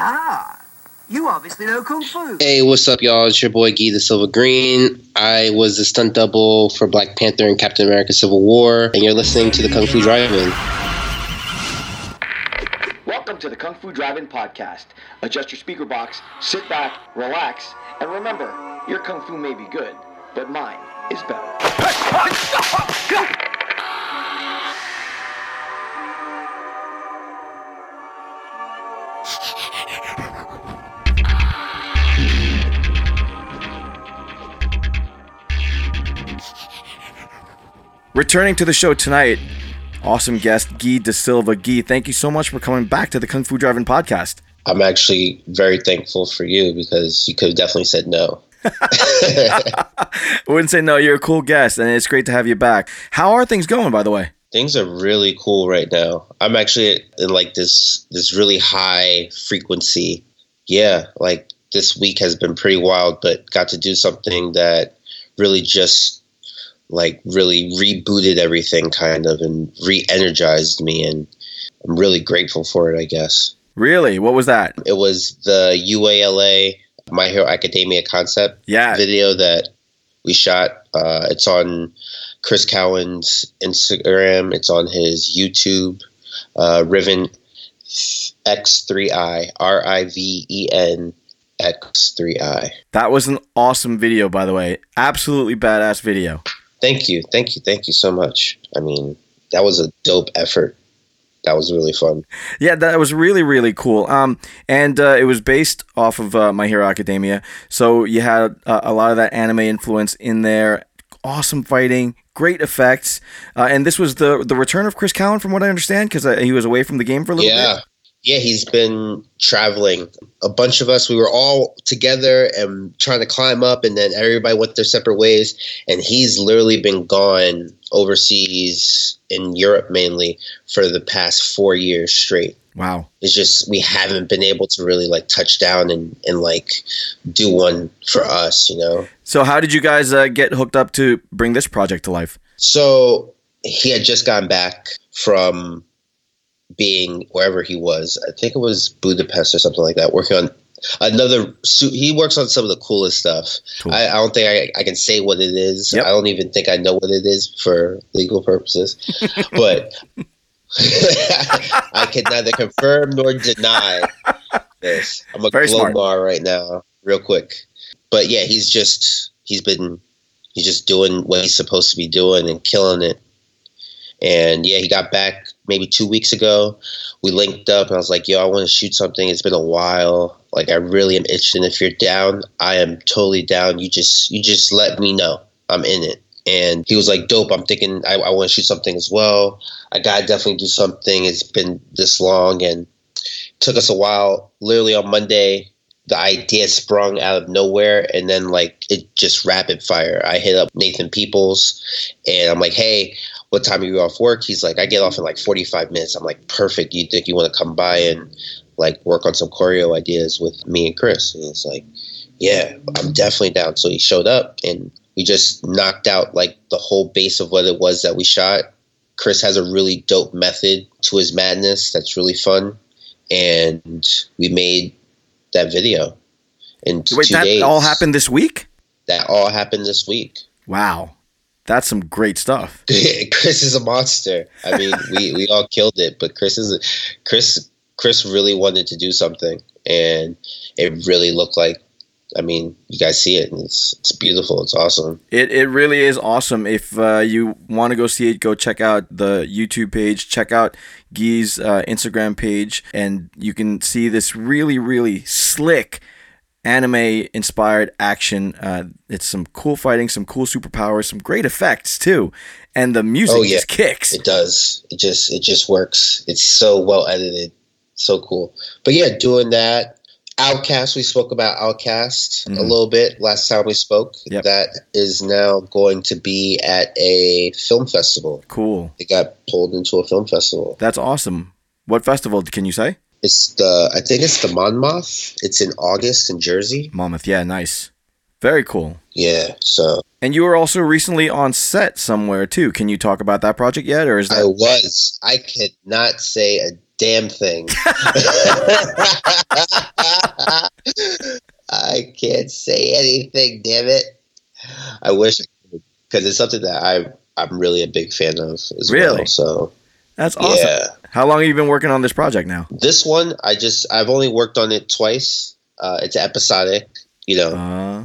[0.00, 0.64] Ah,
[1.08, 2.36] you obviously know Kung Fu.
[2.38, 3.26] Hey, what's up, y'all?
[3.26, 5.04] It's your boy Guy Da Silva-Greene.
[5.16, 9.12] I was the stunt double for Black Panther and Captain America Civil War, and you're
[9.12, 10.50] listening to the Kung Fu Drive-In.
[13.06, 14.86] Welcome to the Kung Fu Drive-In podcast.
[15.22, 18.46] Adjust your speaker box, sit back, relax, and remember,
[18.86, 19.96] your kung fu may be good,
[20.36, 20.78] but mine
[21.10, 21.58] is better.
[38.18, 39.38] Returning to the show tonight,
[40.02, 41.54] awesome guest Guy De Silva.
[41.54, 44.40] Guy, thank you so much for coming back to the Kung Fu Drive-In podcast.
[44.66, 48.42] I'm actually very thankful for you because you could have definitely said no.
[48.64, 49.84] I
[50.48, 50.96] wouldn't say no.
[50.96, 52.88] You're a cool guest, and it's great to have you back.
[53.12, 54.30] How are things going, by the way?
[54.50, 56.26] Things are really cool right now.
[56.40, 60.24] I'm actually in like this this really high frequency.
[60.66, 64.98] Yeah, like this week has been pretty wild, but got to do something that
[65.38, 66.18] really just
[66.90, 71.26] like really rebooted everything kind of and re-energized me and
[71.84, 73.54] I'm really grateful for it, I guess.
[73.74, 74.18] Really?
[74.18, 74.74] What was that?
[74.86, 76.74] It was the UALA
[77.10, 78.96] My Hero Academia concept Yeah.
[78.96, 79.68] video that
[80.24, 80.70] we shot.
[80.94, 81.92] Uh, it's on
[82.42, 84.52] Chris Cowan's Instagram.
[84.54, 86.00] It's on his YouTube.
[86.56, 87.28] Uh, Riven
[88.46, 91.12] X3I R I V E N
[91.60, 92.70] X3I.
[92.92, 94.78] That was an awesome video, by the way.
[94.96, 96.42] Absolutely badass video.
[96.80, 98.58] Thank you, thank you, thank you so much.
[98.76, 99.16] I mean,
[99.52, 100.76] that was a dope effort.
[101.44, 102.24] That was really fun.
[102.60, 104.06] Yeah, that was really really cool.
[104.06, 108.56] Um, and uh, it was based off of uh, My Hero Academia, so you had
[108.66, 110.84] uh, a lot of that anime influence in there.
[111.24, 113.20] Awesome fighting, great effects,
[113.56, 116.26] uh, and this was the the return of Chris Cowan, from what I understand, because
[116.26, 117.76] uh, he was away from the game for a little yeah.
[117.76, 117.84] bit.
[118.22, 120.08] Yeah, he's been traveling.
[120.42, 124.12] A bunch of us, we were all together and trying to climb up, and then
[124.14, 125.56] everybody went their separate ways.
[125.86, 132.56] And he's literally been gone overseas in Europe mainly for the past four years straight.
[132.74, 133.08] Wow.
[133.20, 136.70] It's just we haven't been able to really like touch down and, and like
[137.32, 139.08] do one for us, you know?
[139.24, 142.38] So how did you guys uh, get hooked up to bring this project to life?
[142.56, 145.84] So he had just gotten back from
[146.76, 148.22] being wherever he was.
[148.28, 150.50] I think it was Budapest or something like that, working on
[151.00, 151.92] another suit.
[151.92, 153.48] He works on some of the coolest stuff.
[153.82, 153.94] Cool.
[153.94, 155.92] I, I don't think I, I can say what it is.
[155.94, 156.06] Yep.
[156.06, 158.96] I don't even think I know what it is for legal purposes.
[159.52, 159.92] but
[161.94, 164.02] I can neither confirm nor deny
[164.80, 165.24] this.
[165.34, 167.54] I'm a Very Glomar right now, real quick.
[168.10, 170.00] But yeah, he's just he's been
[170.52, 173.20] he's just doing what he's supposed to be doing and killing it.
[174.20, 176.78] And yeah, he got back maybe two weeks ago.
[177.22, 179.28] We linked up and I was like, yo, I want to shoot something.
[179.28, 180.40] It's been a while.
[180.52, 181.64] Like I really am itching.
[181.64, 183.78] If you're down, I am totally down.
[183.78, 185.40] You just you just let me know.
[185.68, 186.22] I'm in it.
[186.46, 189.60] And he was like, dope, I'm thinking I, I want to shoot something as well.
[189.92, 191.24] I gotta definitely do something.
[191.24, 192.86] It's been this long and
[193.60, 194.52] took us a while.
[194.60, 195.70] Literally on Monday,
[196.08, 200.22] the idea sprung out of nowhere and then like it just rapid fire.
[200.24, 203.16] I hit up Nathan Peoples and I'm like, hey,
[203.50, 204.44] what time are you off work?
[204.44, 206.14] He's like, I get off in like 45 minutes.
[206.14, 206.92] I'm like, perfect.
[206.92, 208.34] You think you want to come by and
[208.76, 211.34] like work on some choreo ideas with me and Chris?
[211.34, 211.84] And he's like,
[212.38, 213.76] yeah, I'm definitely down.
[213.76, 217.64] So he showed up and we just knocked out like the whole base of what
[217.64, 218.64] it was that we shot.
[219.16, 222.78] Chris has a really dope method to his madness that's really fun.
[223.30, 224.06] And
[224.38, 224.94] we made
[225.54, 226.16] that video
[226.84, 227.62] in t- Wait, that days.
[227.62, 228.66] all happened this week?
[229.06, 230.38] That all happened this week.
[230.66, 231.16] Wow.
[231.68, 232.82] That's some great stuff.
[232.88, 234.46] Chris is a monster.
[234.64, 236.80] I mean, we, we all killed it, but Chris is a,
[237.28, 240.34] Chris Chris really wanted to do something, and
[240.78, 241.76] it really looked like.
[242.36, 244.62] I mean, you guys see it, and it's it's beautiful.
[244.62, 245.20] It's awesome.
[245.30, 246.66] It, it really is awesome.
[246.66, 250.52] If uh, you want to go see it, go check out the YouTube page, check
[250.52, 250.74] out
[251.12, 256.00] Gee's uh, Instagram page, and you can see this really, really slick
[256.68, 258.54] anime inspired action.
[258.56, 262.30] Uh, it's some cool fighting, some cool superpowers, some great effects too.
[262.74, 263.56] And the music Oh, yeah.
[263.56, 264.12] just kicks.
[264.12, 264.84] It does.
[264.90, 266.24] It just it just works.
[266.28, 267.52] It's so well edited.
[267.94, 268.54] So cool.
[268.84, 269.94] But yeah, doing that.
[270.40, 272.58] Outcast, we spoke about Outcast a Mhm.
[272.70, 274.14] little bit last time we spoke.
[274.26, 274.44] Yep.
[274.44, 278.44] That is now going to be at a film festival.
[278.46, 278.92] Cool.
[279.00, 280.76] It got pulled into a film festival.
[280.78, 281.52] That's awesome.
[281.86, 282.98] What festival can you say?
[283.22, 285.36] It's the I think it's the Monmouth.
[285.42, 286.90] It's in August in Jersey.
[286.92, 287.26] Monmouth.
[287.26, 287.90] Yeah, nice.
[288.40, 288.98] Very cool.
[289.14, 292.70] Yeah, so And you were also recently on set somewhere too.
[292.70, 295.18] Can you talk about that project yet, or is I that was.
[295.24, 297.68] I could not say a damn thing.
[301.70, 304.04] I can't say anything, damn it.
[305.02, 305.38] I wish
[306.08, 307.06] because it's something that I
[307.40, 309.18] I'm really a big fan of as Really?
[309.18, 309.26] well.
[309.26, 309.72] So
[310.16, 310.56] That's awesome.
[310.66, 312.66] yeah, How long have you been working on this project now?
[312.70, 315.56] this one I just I've only worked on it twice.
[315.80, 316.88] Uh, it's episodic,
[317.26, 317.98] you know, Uh,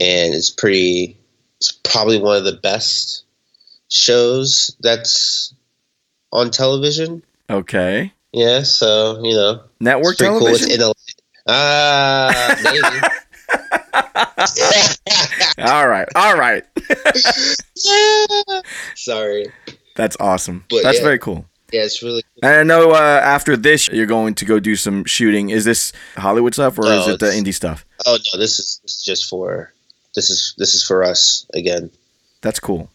[0.00, 1.16] and it's pretty.
[1.58, 3.22] It's probably one of the best
[3.88, 5.54] shows that's
[6.32, 7.22] on television.
[7.48, 8.12] okay.
[8.32, 10.48] Yeah, so you know, Network it's pretty cool.
[10.48, 10.82] It's television.
[10.82, 10.92] in a
[11.46, 12.82] ah maybe.
[15.70, 16.08] all right.
[16.16, 16.64] All right.
[18.96, 19.46] Sorry.
[19.96, 20.64] That's awesome.
[20.68, 21.04] But That's yeah.
[21.04, 21.46] very cool.
[21.74, 22.48] Yeah, it's really Cool.
[22.48, 25.50] And I know uh, after this, you're going to go do some shooting.
[25.50, 27.84] Is this Hollywood stuff or No, is it the indie stuff?
[28.06, 29.72] Oh no, this is this is just for
[30.14, 31.90] this is this is for us again.
[32.42, 32.90] That's cool.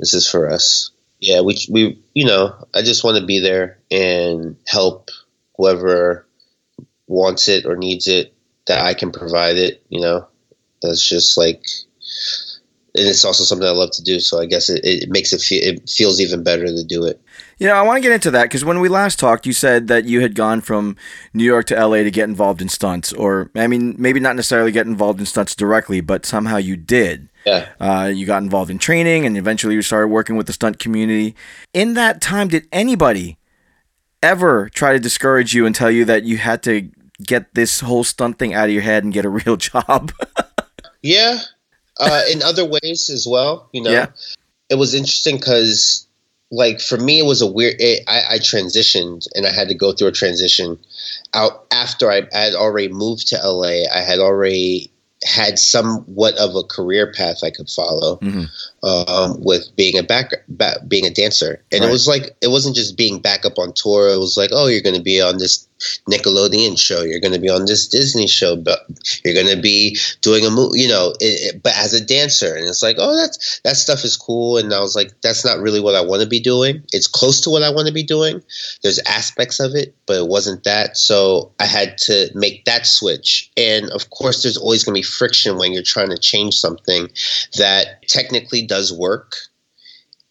[0.00, 0.90] This is for us.
[1.20, 5.10] Yeah, we we you know, I just want to be there and help
[5.56, 6.26] whoever
[7.06, 8.34] wants it or needs it
[8.66, 10.26] that I can provide it, you know.
[10.82, 11.64] That's just like
[12.98, 15.40] and it's also something I love to do, so I guess it, it makes it
[15.40, 17.20] feel it feels even better to do it.
[17.58, 20.04] Yeah, I want to get into that because when we last talked, you said that
[20.04, 20.96] you had gone from
[21.32, 24.72] New York to LA to get involved in stunts, or I mean, maybe not necessarily
[24.72, 27.28] get involved in stunts directly, but somehow you did.
[27.46, 27.68] Yeah.
[27.78, 31.34] Uh, you got involved in training, and eventually you started working with the stunt community.
[31.72, 33.38] In that time, did anybody
[34.22, 36.90] ever try to discourage you and tell you that you had to
[37.24, 40.12] get this whole stunt thing out of your head and get a real job?
[41.02, 41.38] Yeah,
[42.00, 43.68] uh, in other ways as well.
[43.72, 44.06] You know, Yeah.
[44.70, 46.06] it was interesting because,
[46.50, 47.76] like, for me, it was a weird.
[47.78, 50.78] It, I, I transitioned, and I had to go through a transition.
[51.34, 54.90] Out after I, I had already moved to LA, I had already
[55.24, 58.48] had somewhat of a career path I could follow Mhm.
[58.86, 61.88] Um, with being a back, ba- being a dancer, and Right.
[61.88, 64.08] it was like it wasn't just being back up on tour.
[64.08, 65.66] It was like, oh, you're going to be on this
[66.08, 68.80] Nickelodeon show, you're going to be on this Disney show, but
[69.24, 72.54] you're going to be doing a movie, you know, it, it- but as a dancer,
[72.54, 75.58] and it's like, oh, that's that stuff is cool, and I was like, that's not
[75.58, 76.82] really what I want to be doing.
[76.92, 78.40] It's close to what I want to be doing.
[78.82, 80.96] There's aspects of it, but it wasn't that.
[80.96, 85.02] So I had to make that switch, and of course, there's always going to be
[85.02, 87.08] friction when you're trying to change something
[87.58, 89.36] that technically does work.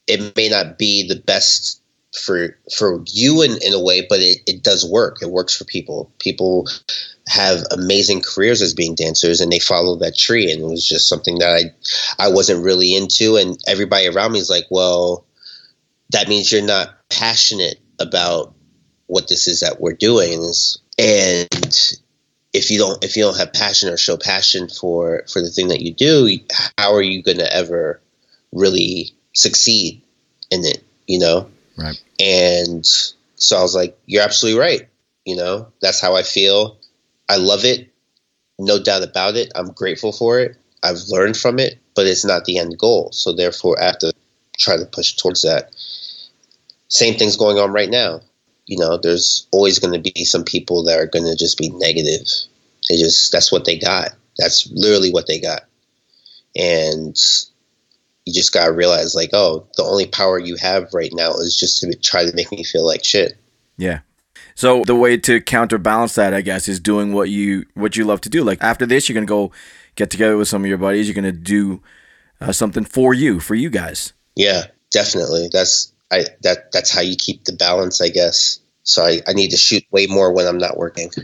[0.08, 1.82] It may not be the best
[2.16, 5.18] for for you in, in a way, but it, it does work.
[5.22, 6.12] It works for people.
[6.20, 6.68] People
[7.28, 11.10] have amazing careers as being dancers and they follow that tree and it was just
[11.10, 15.26] something that I I wasn't really into and everybody around me is like, Well,
[16.12, 18.54] that means you're not passionate about
[19.08, 20.52] what this is that we're doing
[21.00, 21.94] and
[22.54, 25.68] if you don't if you don't have passion or show passion for for the thing
[25.70, 26.30] that you do,
[26.78, 28.02] how are you gonna ever
[28.56, 30.02] really succeed
[30.50, 31.50] in it, you know?
[31.78, 32.02] Right.
[32.20, 32.86] And
[33.36, 34.88] so I was like, You're absolutely right.
[35.26, 36.78] You know, that's how I feel.
[37.30, 37.92] I love it.
[38.58, 39.52] No doubt about it.
[39.56, 40.56] I'm grateful for it.
[40.84, 43.12] I've learned from it, but it's not the end goal.
[43.12, 44.14] So therefore I have to
[44.58, 45.72] try to push towards that.
[46.88, 48.22] Same thing's going on right now.
[48.68, 52.28] You know, there's always gonna be some people that are gonna just be negative.
[52.88, 54.12] They just that's what they got.
[54.38, 55.64] That's literally what they got.
[56.56, 57.18] And
[58.26, 61.80] you just gotta realize like, oh, the only power you have right now is just
[61.82, 63.38] to try to make me feel like shit.
[63.78, 64.00] Yeah.
[64.56, 68.22] So the way to counterbalance that, I guess, is doing what you what you love
[68.22, 68.44] to do.
[68.44, 69.52] Like after this, you're gonna go
[69.96, 71.08] get together with some of your buddies.
[71.08, 71.82] You're gonna do
[72.42, 74.14] uh, something for you, for you guys.
[74.36, 75.50] Yeah, definitely.
[75.52, 78.60] That's I that that's how you keep the balance, I guess.
[78.84, 81.12] So I, I need to shoot way more when I'm not working.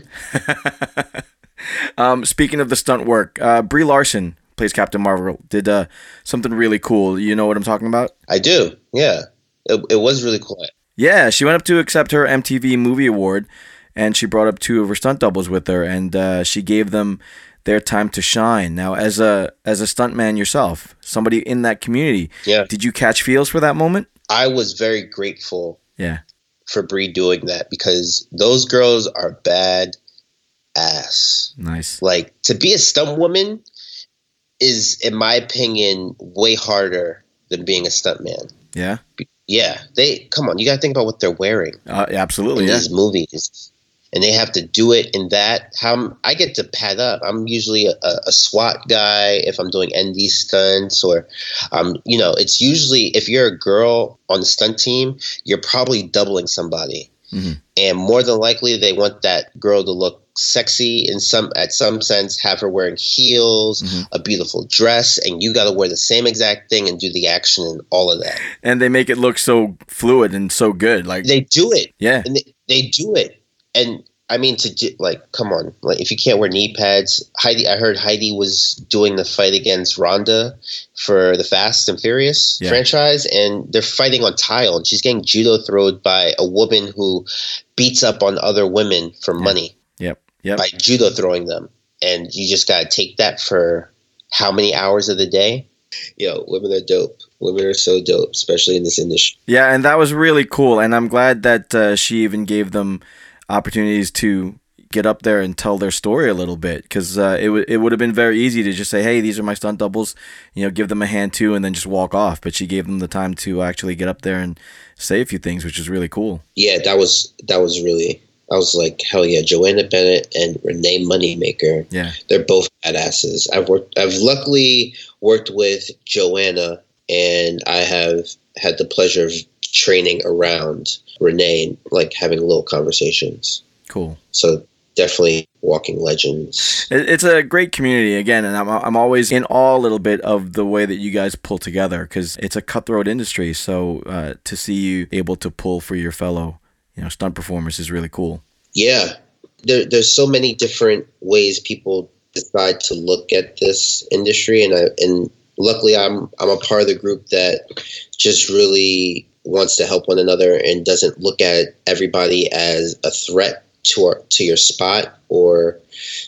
[1.96, 5.38] Um, speaking of the stunt work, uh, Brie Larson plays Captain Marvel.
[5.48, 5.86] Did uh,
[6.24, 7.18] something really cool.
[7.18, 8.12] You know what I'm talking about?
[8.28, 8.76] I do.
[8.92, 9.22] Yeah.
[9.66, 10.64] It, it was really cool.
[10.96, 13.46] Yeah, she went up to accept her MTV Movie Award,
[13.96, 16.90] and she brought up two of her stunt doubles with her, and uh, she gave
[16.90, 17.18] them
[17.64, 18.74] their time to shine.
[18.74, 22.64] Now, as a as a stuntman yourself, somebody in that community, Yeah.
[22.68, 24.08] did you catch feels for that moment?
[24.28, 26.18] I was very grateful Yeah.
[26.66, 29.96] for Brie doing that because those girls are bad
[30.76, 31.54] ass.
[31.56, 32.00] Nice.
[32.02, 33.62] Like to be a stunt woman
[34.62, 38.50] is, in my opinion, way harder than being a stuntman.
[38.74, 38.98] Yeah.
[39.48, 40.58] Yeah, they come on.
[40.58, 41.74] You got to think about what they're wearing.
[41.86, 42.64] Uh, absolutely.
[42.64, 42.76] in Yeah.
[42.76, 43.70] these movies,
[44.14, 45.74] and they have to do it in that.
[45.78, 47.20] How I get to pad up.
[47.24, 47.94] I'm usually a,
[48.26, 51.26] a SWAT guy if I'm doing ND stunts, or
[51.72, 56.02] um, you know, it's usually if you're a girl on the stunt team, you're probably
[56.04, 57.60] doubling somebody, Mhm.
[57.76, 62.00] and more than likely they want that girl to look sexy in some at some
[62.00, 64.06] sense have her wearing heels Mhm.
[64.12, 67.26] a beautiful dress and you got to wear the same exact thing and do the
[67.26, 71.06] action and all of that And they make it look so fluid and so good.
[71.06, 72.22] Like, they do it yeah.
[72.24, 73.42] and they, they do it,
[73.74, 77.22] and I mean to do, like, come on, like if you can't wear knee pads,
[77.38, 77.68] Heidi.
[77.68, 80.56] I heard Heidi was doing the fight against Ronda
[80.96, 82.70] for the Fast and Furious Yeah.
[82.70, 87.26] franchise, and they're fighting on tile, and she's getting judo thrown by a woman who
[87.76, 90.18] beats up on other women for money Yep.
[90.42, 90.56] Yep.
[90.58, 91.68] by judo throwing them,
[92.00, 93.90] and you just gotta take that for
[94.30, 95.66] how many hours of the day?
[96.16, 97.18] Yo, women are dope.
[97.38, 99.38] Women are so dope, especially in this industry.
[99.46, 103.02] Yeah, and that was really cool, and I'm glad that uh, she even gave them
[103.52, 104.58] opportunities to
[104.90, 107.78] get up there and tell their story a little bit because uh, it would it
[107.78, 110.14] would have been very easy to just say, "Hey, these are my stunt doubles,"
[110.54, 112.40] you know, give them a hand too, and then just walk off.
[112.40, 114.58] But she gave them the time to actually get up there and
[114.96, 116.42] say a few things, which is really cool.
[116.54, 118.20] yeah, that was that was really.
[118.50, 121.86] I was like, hell yeah, Joanna Bennett and Renae Moneymaker.
[121.90, 122.12] Yeah.
[122.28, 123.48] They're both badasses.
[123.50, 123.98] I've worked.
[123.98, 129.32] I've luckily worked with Joanna, and I have had the pleasure of
[129.72, 133.62] training around Renae, and like having little conversations.
[133.88, 134.16] Cool.
[134.30, 134.64] So
[134.94, 136.86] definitely walking legends.
[136.90, 140.52] It's a great community again, and I'm I'm always in awe a little bit of
[140.52, 143.52] the way that you guys pull together because it's a cutthroat industry.
[143.52, 146.58] So uh, to see you able to pull for your fellow,
[146.96, 148.42] you know, stunt performers is really cool.
[148.74, 149.14] Yeah,
[149.64, 154.88] there, there's so many different ways people decide to look at this industry, and I
[154.98, 157.84] and luckily I'm I'm a part of the group that
[158.16, 163.64] just really wants to help one another and doesn't look at everybody as a threat
[163.84, 165.78] to our, to your spot or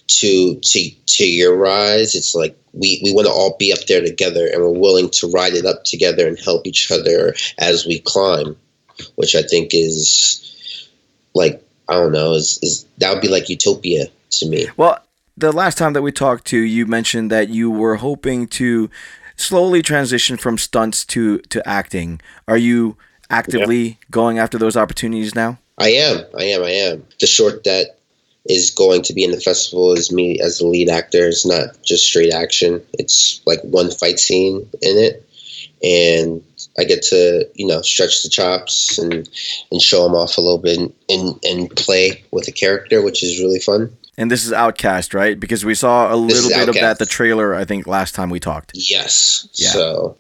[0.08, 2.14] to to to your rise.
[2.14, 5.30] It's like we we want to all be up there together, and we're willing to
[5.30, 8.56] ride it up together and help each other as we climb,
[9.14, 10.88] which I think is
[11.34, 14.66] like I don't know, is, is that would be like utopia to me.
[14.76, 14.98] Well,
[15.36, 18.90] the last time that we talked to you mentioned that you were hoping to
[19.36, 22.20] slowly transition from stunts to to acting.
[22.48, 22.96] Are you
[23.30, 25.58] actively going after those opportunities now?
[25.78, 27.04] I am, I am, I am.
[27.20, 27.96] The short that
[28.46, 31.26] is going to be in the festival is me as the lead actor.
[31.26, 32.82] It's not just straight action.
[32.94, 35.26] It's like one fight scene in it,
[35.82, 36.42] and
[36.78, 39.28] I get to you know stretch the chops and
[39.70, 43.22] and show them off a little bit and and, and play with a character, which
[43.22, 43.94] is really fun.
[44.16, 45.38] And this is Outcast, right?
[45.38, 48.30] Because we saw a This little bit of that the trailer I think last time
[48.30, 48.72] we talked.
[48.74, 49.48] Yes.
[49.54, 49.70] Yeah.
[49.70, 50.16] So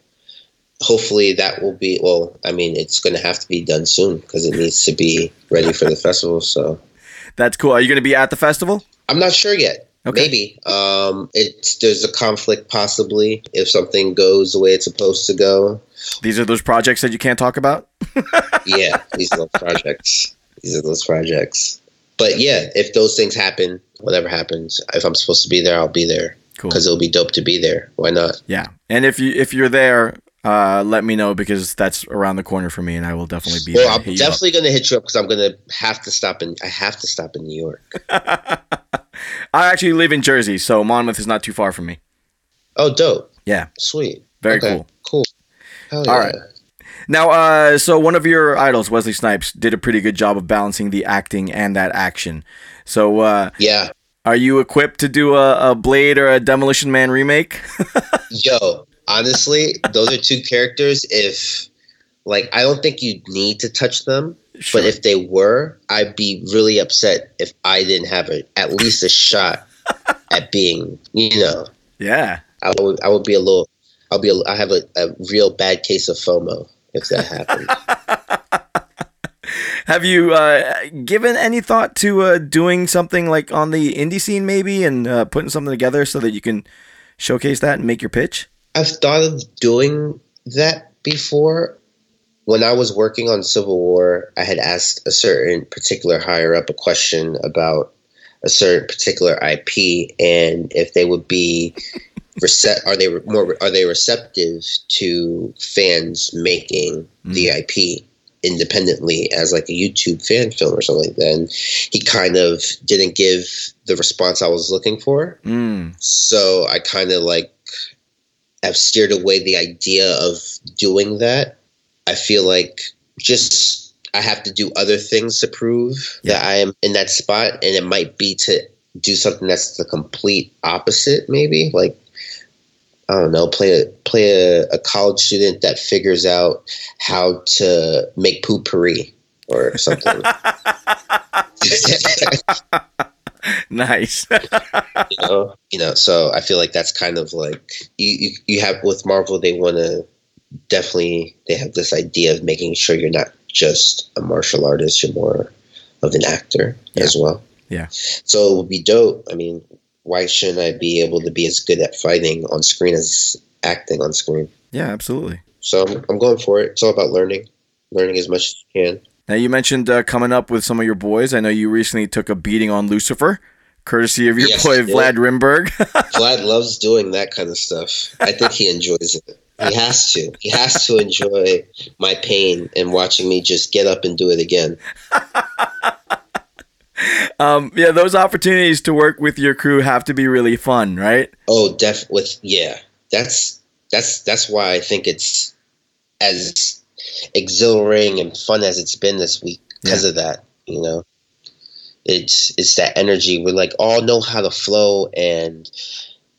[0.80, 2.36] hopefully that will be well.
[2.44, 5.32] I mean, it's going to have to be done soon because it needs to be
[5.50, 6.40] ready for the festival.
[6.40, 6.80] So
[7.36, 7.72] That's cool.
[7.72, 8.84] Are you going to be at the festival?
[9.08, 9.88] I'm not sure yet.
[10.06, 10.22] Okay.
[10.22, 10.58] Maybe.
[10.66, 15.80] Um, it's there's a conflict possibly if something goes the way it's supposed to go.
[16.22, 17.88] These are those projects that you can't talk about?
[18.66, 20.34] Yeah, these are those projects.
[20.62, 21.82] These are those projects.
[22.16, 25.88] But yeah, if those things happen, whatever happens, if I'm supposed to be there, I'll
[25.88, 26.70] be there Cool.
[26.70, 27.90] because it'll be dope to be there.
[27.96, 28.40] Why not?
[28.46, 28.66] Yeah.
[28.88, 32.70] And if you if you're there, uh, let me know because that's around the corner
[32.70, 33.92] for me and I will definitely be Well, there.
[33.98, 36.54] I'm to definitely gonna hit you up because I'm gonna have to stop in.
[36.62, 37.82] I have to stop in New York.
[38.10, 41.98] I actually live in Jersey, so Monmouth is not too far from me.
[42.76, 43.32] Oh, dope.
[43.46, 43.68] Yeah.
[43.78, 44.24] Sweet.
[44.42, 44.86] Very Okay, cool.
[45.08, 45.24] Cool.
[45.90, 46.26] Hell All yeah.
[46.26, 46.34] right.
[47.08, 50.46] Now, uh, so one of your idols, Wesley Snipes, did a pretty good job of
[50.46, 52.44] balancing the acting and that action.
[52.84, 53.90] So, uh, Yeah.
[54.24, 57.60] are you equipped to do a, a Blade or a Demolition Man remake?
[58.30, 61.04] Yo, honestly, those are two characters.
[61.10, 61.68] If
[62.24, 64.36] like, I don't think you need to touch them.
[64.60, 64.80] Sure.
[64.80, 69.02] But if they were, I'd be really upset if I didn't have a, at least
[69.02, 69.66] a shot
[70.30, 71.66] at being, you know,
[71.98, 72.40] yeah.
[72.62, 73.68] I would, I would be a little,
[74.10, 77.68] I'll be, a, I have a, a real bad case of FOMO if that happened.
[79.86, 84.46] Have you uh, given any thought to uh, doing something like on the indie scene,
[84.46, 86.66] maybe, and uh, putting something together so that you can
[87.18, 88.48] showcase that and make your pitch?
[88.74, 91.78] I've thought of doing that before.
[92.46, 96.70] When I was working on Civil War, I had asked a certain particular higher up
[96.70, 97.94] a question about
[98.42, 101.74] a certain particular IP and if they would be
[102.40, 108.04] rece- are they more are they receptive to fans making the IP
[108.44, 111.32] independently as like a YouTube fan film or something like that.
[111.32, 113.46] And he kind of didn't give
[113.86, 115.40] the response I was looking for.
[115.44, 115.94] Mm.
[115.98, 117.52] So I kind of like
[118.62, 120.38] have steered away the idea of
[120.76, 121.58] doing that.
[122.06, 122.82] I feel like
[123.18, 127.54] just I have to do other things to prove that I am in that spot,
[127.54, 128.62] and it might be to
[129.00, 131.28] do something that's the complete opposite.
[131.28, 131.98] Maybe like
[133.08, 136.64] I don't know, play a play a, a college student that figures out
[136.98, 139.12] how to make poopery
[139.48, 140.22] or something.
[143.68, 144.26] Nice.
[144.30, 148.60] you know you know so i feel like that's kind of like you you, you
[148.62, 150.06] have with marvel they want to
[150.68, 155.12] definitely they have this idea of making sure you're not just a martial artist you're
[155.12, 155.52] more
[156.04, 157.42] of an actor as well.
[157.68, 157.86] Yeah.
[157.90, 159.26] So it would be dope.
[159.30, 159.64] I mean,
[160.04, 164.00] why shouldn't I be able to be as good at fighting on screen as acting
[164.00, 164.48] on screen?
[164.70, 165.40] Yeah, absolutely.
[165.60, 166.72] So I'm, I'm going for it.
[166.72, 167.48] It's all about learning,
[167.90, 169.00] learning as much as you can.
[169.28, 171.32] Now you mentioned uh, coming up with some of your boys.
[171.32, 173.40] I know you recently took a beating on Lucifer,
[173.86, 175.68] courtesy of your Yes, boy Vlad Rimburg.
[176.12, 178.14] Vlad loves doing that kind of stuff.
[178.20, 179.40] I think he enjoys it.
[179.60, 180.32] He has to.
[180.40, 181.64] He has to enjoy
[181.98, 184.76] my pain and watching me just get up and do it again.
[187.38, 191.32] um, yeah, those opportunities to work with your crew have to be really fun, right?
[191.48, 192.78] Oh, def with yeah.
[193.10, 195.54] That's that's that's why I think it's
[196.20, 196.82] as
[197.34, 200.44] exhilarating and fun as it's been this week because of that.
[200.66, 201.02] You know,
[202.04, 203.42] it's it's that energy.
[203.42, 205.70] We like all know how to flow and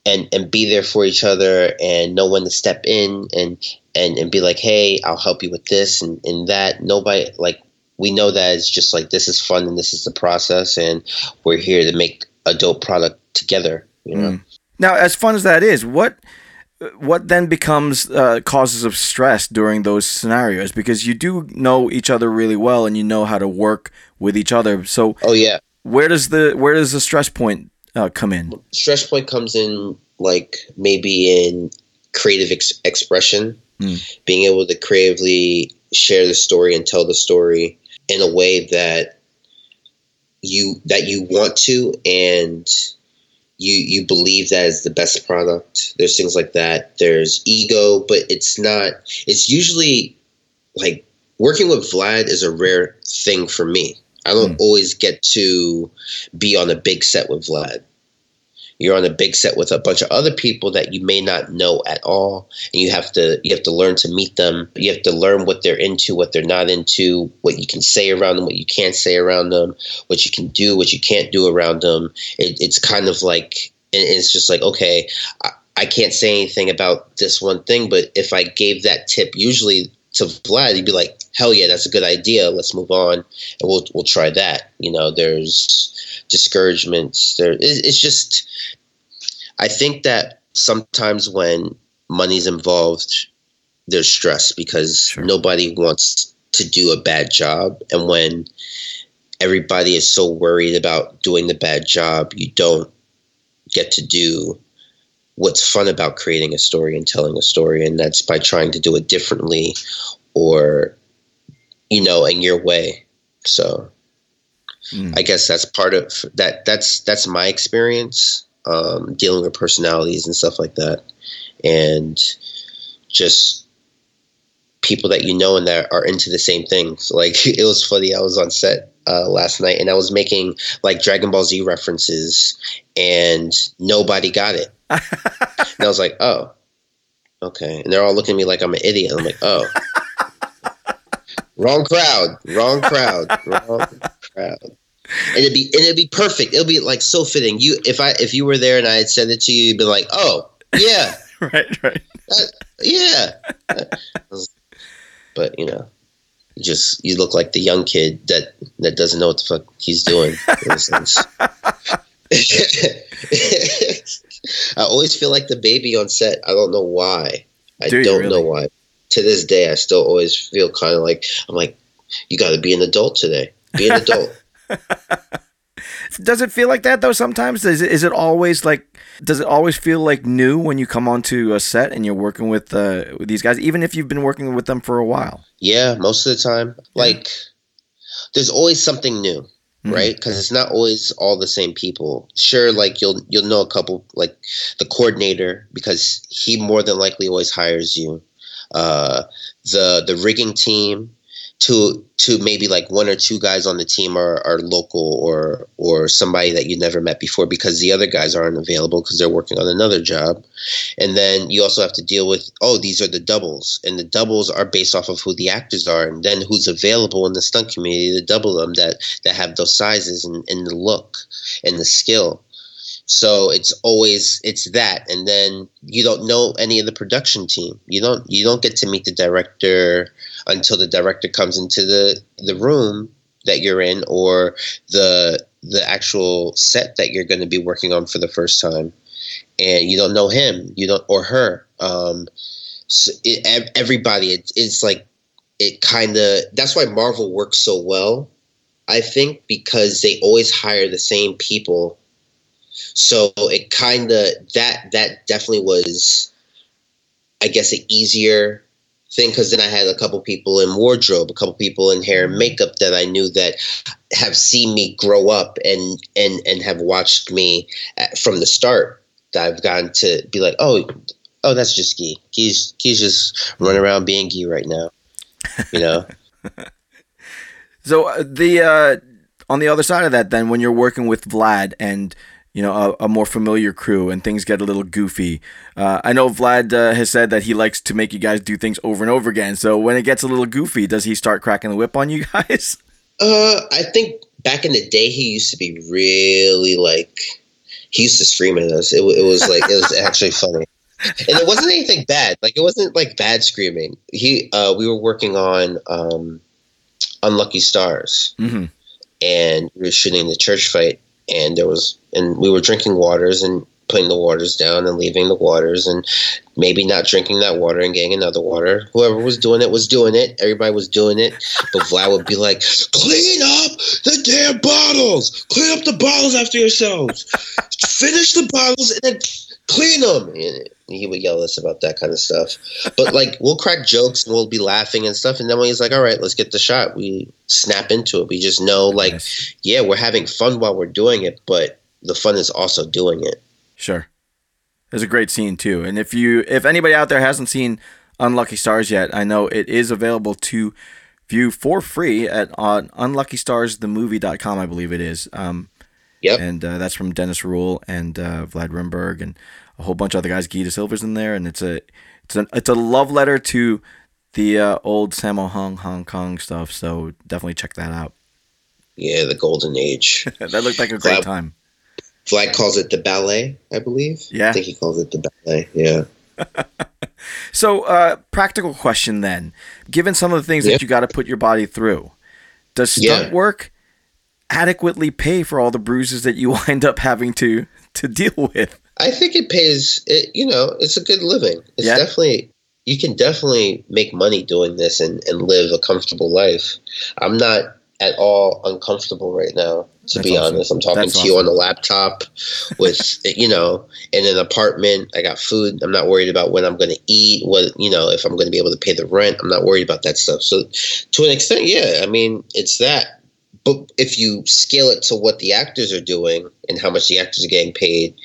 [0.05, 3.57] and and be there for each other and know when to step in and
[3.95, 6.83] and and be like, hey, I'll help you with this and and that.
[6.83, 7.61] Nobody like
[7.97, 11.03] we know that it's just like this is fun and this is the process and
[11.43, 13.87] we're here to make a dope product together.
[14.03, 14.39] You know.
[14.79, 16.17] Now, as fun as that is, what
[16.97, 20.71] what then becomes uh, causes of stress during those scenarios?
[20.73, 24.35] Because you do know each other really well, and you know how to work with
[24.35, 24.83] each other.
[24.83, 25.59] So, Oh yeah.
[25.83, 28.51] where does the where does the stress point uh, come in?
[28.73, 31.69] stress point comes in like maybe in
[32.13, 33.95] creative ex- expression Hmm.
[34.25, 39.19] being able to creatively share the story and tell the story in a way that
[40.41, 42.67] you that you want to and
[43.57, 45.95] you you believe that is the best product.
[45.97, 46.97] There's things like that.
[46.99, 48.93] There's ego but it's not
[49.27, 50.15] it's usually
[50.75, 51.05] like
[51.39, 53.97] working with vlad is a rare thing for me.
[54.25, 54.57] I don't Hmm.
[54.59, 55.89] always get to
[56.37, 57.83] be on a big set with vlad
[58.79, 61.51] you're on a big set with a bunch of other people that you may not
[61.51, 64.69] know at all and you have to you have to learn to meet them.
[64.75, 68.11] You have to learn what they're into what they're not into what you can say
[68.11, 69.75] around them what you can't say around them
[70.07, 72.13] what you can do what you can't do around them.
[72.37, 75.09] It, it's kind of like it's just like okay
[75.43, 79.33] I, I can't say anything about this one thing but if i gave that tip
[79.35, 82.49] usually to vlad he'd be like hell yeah that's a good idea.
[82.49, 83.15] Let's move on.
[83.15, 83.25] And
[83.63, 84.71] we'll we'll try that.
[84.79, 87.35] You know there's discouragements.
[87.35, 88.47] There it's just
[89.59, 91.75] I think that sometimes when
[92.09, 93.27] money's involved,
[93.87, 95.23] there's stress because Sure.
[95.23, 97.81] nobody wants to do a bad job.
[97.91, 98.45] And when
[99.39, 102.91] everybody is so worried about doing the bad job, you don't
[103.73, 104.59] get to do
[105.35, 107.85] what's fun about creating a story and telling a story.
[107.85, 109.75] And that's by trying to do it differently
[110.33, 110.95] or,
[111.89, 113.05] you know, in your way.
[113.45, 113.91] So
[114.91, 115.17] Mm.
[115.17, 116.65] I guess that's part of that.
[116.65, 121.03] That's that's my experience um, dealing with personalities and stuff like that,
[121.63, 122.17] and
[123.09, 123.65] just
[124.81, 127.11] people that you know and that are into the same things.
[127.15, 128.13] Like it was funny.
[128.13, 131.61] I was on set uh, last night and I was making like Dragon Ball Z
[131.61, 132.57] references,
[132.97, 134.67] and nobody got it.
[134.89, 135.01] and
[135.79, 136.51] I was like, oh,
[137.41, 137.81] okay.
[137.81, 139.13] And they're all looking at me like I'm an idiot.
[139.17, 139.65] I'm like, oh.
[141.57, 143.87] Wrong crowd, wrong crowd, wrong
[144.33, 144.77] crowd.
[145.29, 146.53] And it'd be and it'd be perfect.
[146.53, 147.59] It'll be like so fitting.
[147.59, 149.77] You if I if you were there and I had sent it to you, you'd
[149.77, 152.01] be like, oh yeah, right, right.
[152.27, 152.51] that-
[152.81, 153.31] yeah.
[155.35, 155.87] but you know,
[156.55, 159.65] you just you look like the young kid that that doesn't know what the fuck
[159.79, 160.35] he's doing.
[160.65, 161.17] in a sense.
[164.77, 166.39] I always feel like the baby on set.
[166.45, 167.45] I don't know why.
[167.81, 168.29] I Do don't really?
[168.33, 168.67] know why.
[169.09, 171.77] To this day, I still always feel kind of like I'm like,
[172.29, 173.51] you got to be an adult today.
[173.77, 174.29] Be an adult.
[176.23, 177.11] Does it feel like that though?
[177.11, 178.97] Sometimes is it, is it always like?
[179.23, 182.47] Does it always feel like new when you come onto a set and you're working
[182.47, 185.43] with uh, with these guys, even if you've been working with them for a while?
[185.59, 186.75] Yeah, most of the time.
[186.93, 187.29] Like,
[188.33, 189.45] there's always something new,
[189.85, 189.91] Mhm.
[189.93, 190.15] right?
[190.15, 192.29] Because it's not always all the same people.
[192.35, 194.35] Sure, like you'll you'll know a couple, like
[194.79, 198.21] the coordinator, because he more than likely always hires you.
[198.73, 199.23] Uh,
[199.65, 201.14] the the rigging team,
[201.65, 205.67] to to maybe like one or two guys on the team are, are local or
[205.77, 209.27] or somebody that you never met before because the other guys aren't available because they're
[209.27, 210.45] working on another job.
[210.99, 213.79] And then you also have to deal with, oh, these are the doubles.
[213.83, 217.25] And the doubles are based off of who the actors are and then who's available
[217.25, 220.75] in the stunt community to double them that, that have those sizes and, and the
[220.75, 221.17] look
[221.63, 222.43] and the skill.
[223.05, 225.09] So it's always it's that.
[225.09, 227.79] And then you don't know any of the production team.
[227.87, 230.09] You don't you don't get to meet the director
[230.47, 233.09] until the director comes into the, the room
[233.45, 234.55] that you're in or
[234.89, 238.93] the the actual set that you're going to be working on for the first time
[239.59, 241.65] and you don't know him, you don't or her.
[241.79, 242.27] Um,
[242.87, 245.07] so it, everybody, it, it's like
[245.59, 246.41] it kind of.
[246.53, 248.29] That's why Marvel works so well
[248.87, 251.97] I think because they always hire the same people.
[252.93, 256.31] So it kind of that that definitely was
[257.41, 258.63] I guess an easier
[259.15, 262.25] thing because then I had a couple people in wardrobe, a couple people in hair
[262.25, 263.55] and makeup that I knew that
[264.13, 269.01] have seen me grow up and and and have watched me at, from the start.
[269.33, 270.87] That I've gotten to be like, oh,
[271.43, 272.15] oh, that's just Guy.
[272.31, 274.89] He's he's just running around being Guy right now,
[275.71, 276.05] you know.
[277.83, 278.97] so uh, the uh,
[279.49, 282.15] on the other side of that, then when you're working with Vlad and
[282.55, 285.41] you know a, a, more familiar crew and things get a little goofy.
[285.75, 288.55] Uh, I know Vlad uh, has said that he likes to make you guys do
[288.55, 289.57] things over and over again.
[289.57, 292.23] So when it gets a little goofy, does he start cracking the whip on you
[292.33, 292.77] guys?
[293.19, 297.19] Uh, I think back in the day he used to be really like
[297.89, 298.93] he used to scream at us.
[298.93, 300.65] It, it was like it was actually funny.
[301.03, 302.37] And it wasn't anything bad.
[302.41, 303.97] Like it wasn't like bad screaming.
[304.13, 306.39] He uh, we were working on um,
[307.21, 308.33] Unlucky Stars.
[308.39, 308.65] Mm-hmm.
[309.21, 311.01] And we were shooting the church fight
[311.33, 315.27] and there was and we were drinking waters and putting the waters down and leaving
[315.27, 316.07] the waters and
[316.57, 318.89] maybe not drinking that water and getting another water.
[318.93, 320.39] Whoever was doing it was doing it.
[320.41, 321.33] Everybody was doing it.
[321.71, 323.71] But Vlad would be like, clean up
[324.03, 325.45] the damn bottles.
[325.49, 327.29] Clean up the bottles after yourselves.
[327.87, 329.19] Finish the bottles and then
[329.67, 330.29] clean them.
[330.29, 332.57] And he would yell at us about that kind of stuff.
[332.95, 335.39] But like, we'll crack jokes and we'll be laughing and stuff.
[335.39, 338.27] And then when he's like, all right, let's get the shot, we snap into it.
[338.27, 339.55] We just know, like, nice.
[339.63, 343.41] yeah, we're having fun while we're doing it, but the fun is also doing it.
[343.75, 344.07] Sure.
[344.91, 345.83] It's a great scene too.
[345.83, 347.79] And if you if anybody out there hasn't seen
[348.19, 350.73] Unlucky Stars yet, I know it is available to
[351.27, 355.27] view for free at on unluckystarsthemovie.com, I believe it is.
[355.33, 355.69] Um
[356.21, 356.39] Yep.
[356.39, 359.37] And uh, that's from Dennis Ruel and uh, Vlad Rimburg and
[359.77, 360.47] a whole bunch of other guys.
[360.47, 361.81] Guy Silver's in there, and it's a
[362.23, 363.81] it's a it's a love letter to
[364.33, 366.71] the uh, old Sammo Hung Hong Kong stuff.
[366.71, 368.13] So definitely check that out.
[368.95, 370.25] Yeah, the golden age.
[370.39, 371.55] that looked like a great Vlad, time.
[372.25, 374.23] Vlad calls it the ballet, I believe.
[374.31, 374.49] Yeah.
[374.49, 375.69] I think he calls it the ballet.
[375.73, 376.05] Yeah.
[377.51, 379.53] so, uh, practical question then.
[379.91, 382.11] Given some of the things that you got to put your body through,
[382.73, 383.31] does stunt yeah.
[383.31, 383.71] work
[384.49, 388.79] adequately pay for all the bruises that you wind up having to to deal with?
[388.97, 390.01] I think it pays.
[390.07, 391.61] It, you know, it's a good living.
[391.77, 391.97] It's yeah.
[391.97, 392.51] definitely
[392.85, 396.75] you can definitely make money doing this and, and live a comfortable life.
[397.17, 399.87] I'm not at all uncomfortable right now.
[400.07, 400.55] To That's be awesome.
[400.55, 401.31] honest, I'm talking That's to awesome.
[401.31, 402.23] you on the laptop
[402.77, 405.11] with you know in an apartment.
[405.15, 405.81] I got food.
[405.81, 407.43] I'm not worried about when I'm going to eat.
[407.47, 409.37] What you know, if I'm going to be able to pay the rent.
[409.41, 410.43] I'm not worried about that stuff.
[410.43, 410.63] So
[411.11, 412.01] to an extent, yeah.
[412.03, 413.23] I mean, it's that.
[413.63, 417.17] But if you scale it to what the actors are doing and how much the
[417.17, 418.15] actors are getting paid,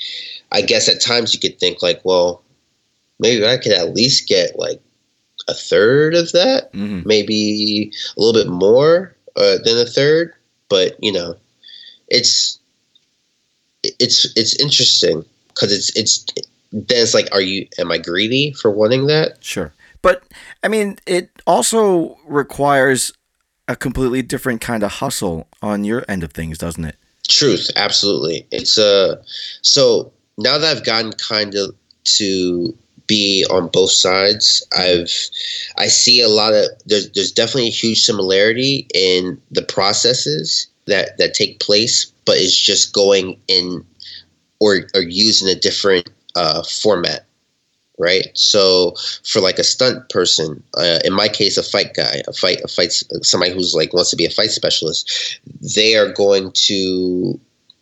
[0.52, 2.42] I guess at times you could think like, well,
[3.18, 4.80] maybe I could at least get like
[5.48, 7.06] a third of that, mm-hmm.
[7.06, 10.34] maybe a little bit more uh, than a third.
[10.68, 11.36] But you know,
[12.08, 12.58] it's
[13.82, 16.24] it's it's interesting because it's it's
[16.72, 17.66] then it's like, are you?
[17.78, 19.42] Am I greedy for wanting that?
[19.44, 20.22] Sure, but
[20.62, 23.12] I mean, it also requires
[23.68, 26.96] a completely different kind of hustle on your end of things, doesn't it?
[27.28, 28.46] Truth, absolutely.
[28.50, 29.22] It's uh
[29.62, 31.74] so now that I've gotten kind of
[32.16, 32.76] to
[33.07, 35.11] be on both sides, I've
[35.76, 41.18] I see a lot of there's there's definitely a huge similarity in the processes that
[41.18, 43.85] that take place, but it's just going in
[44.61, 47.26] or or using a different uh, format
[47.98, 48.31] right?
[48.33, 48.94] So
[49.31, 52.68] for like a stunt person, uh, in my case, a fight guy, a fight, a
[52.68, 55.38] fight, somebody who's like wants to be a fight specialist,
[55.74, 57.38] they are going to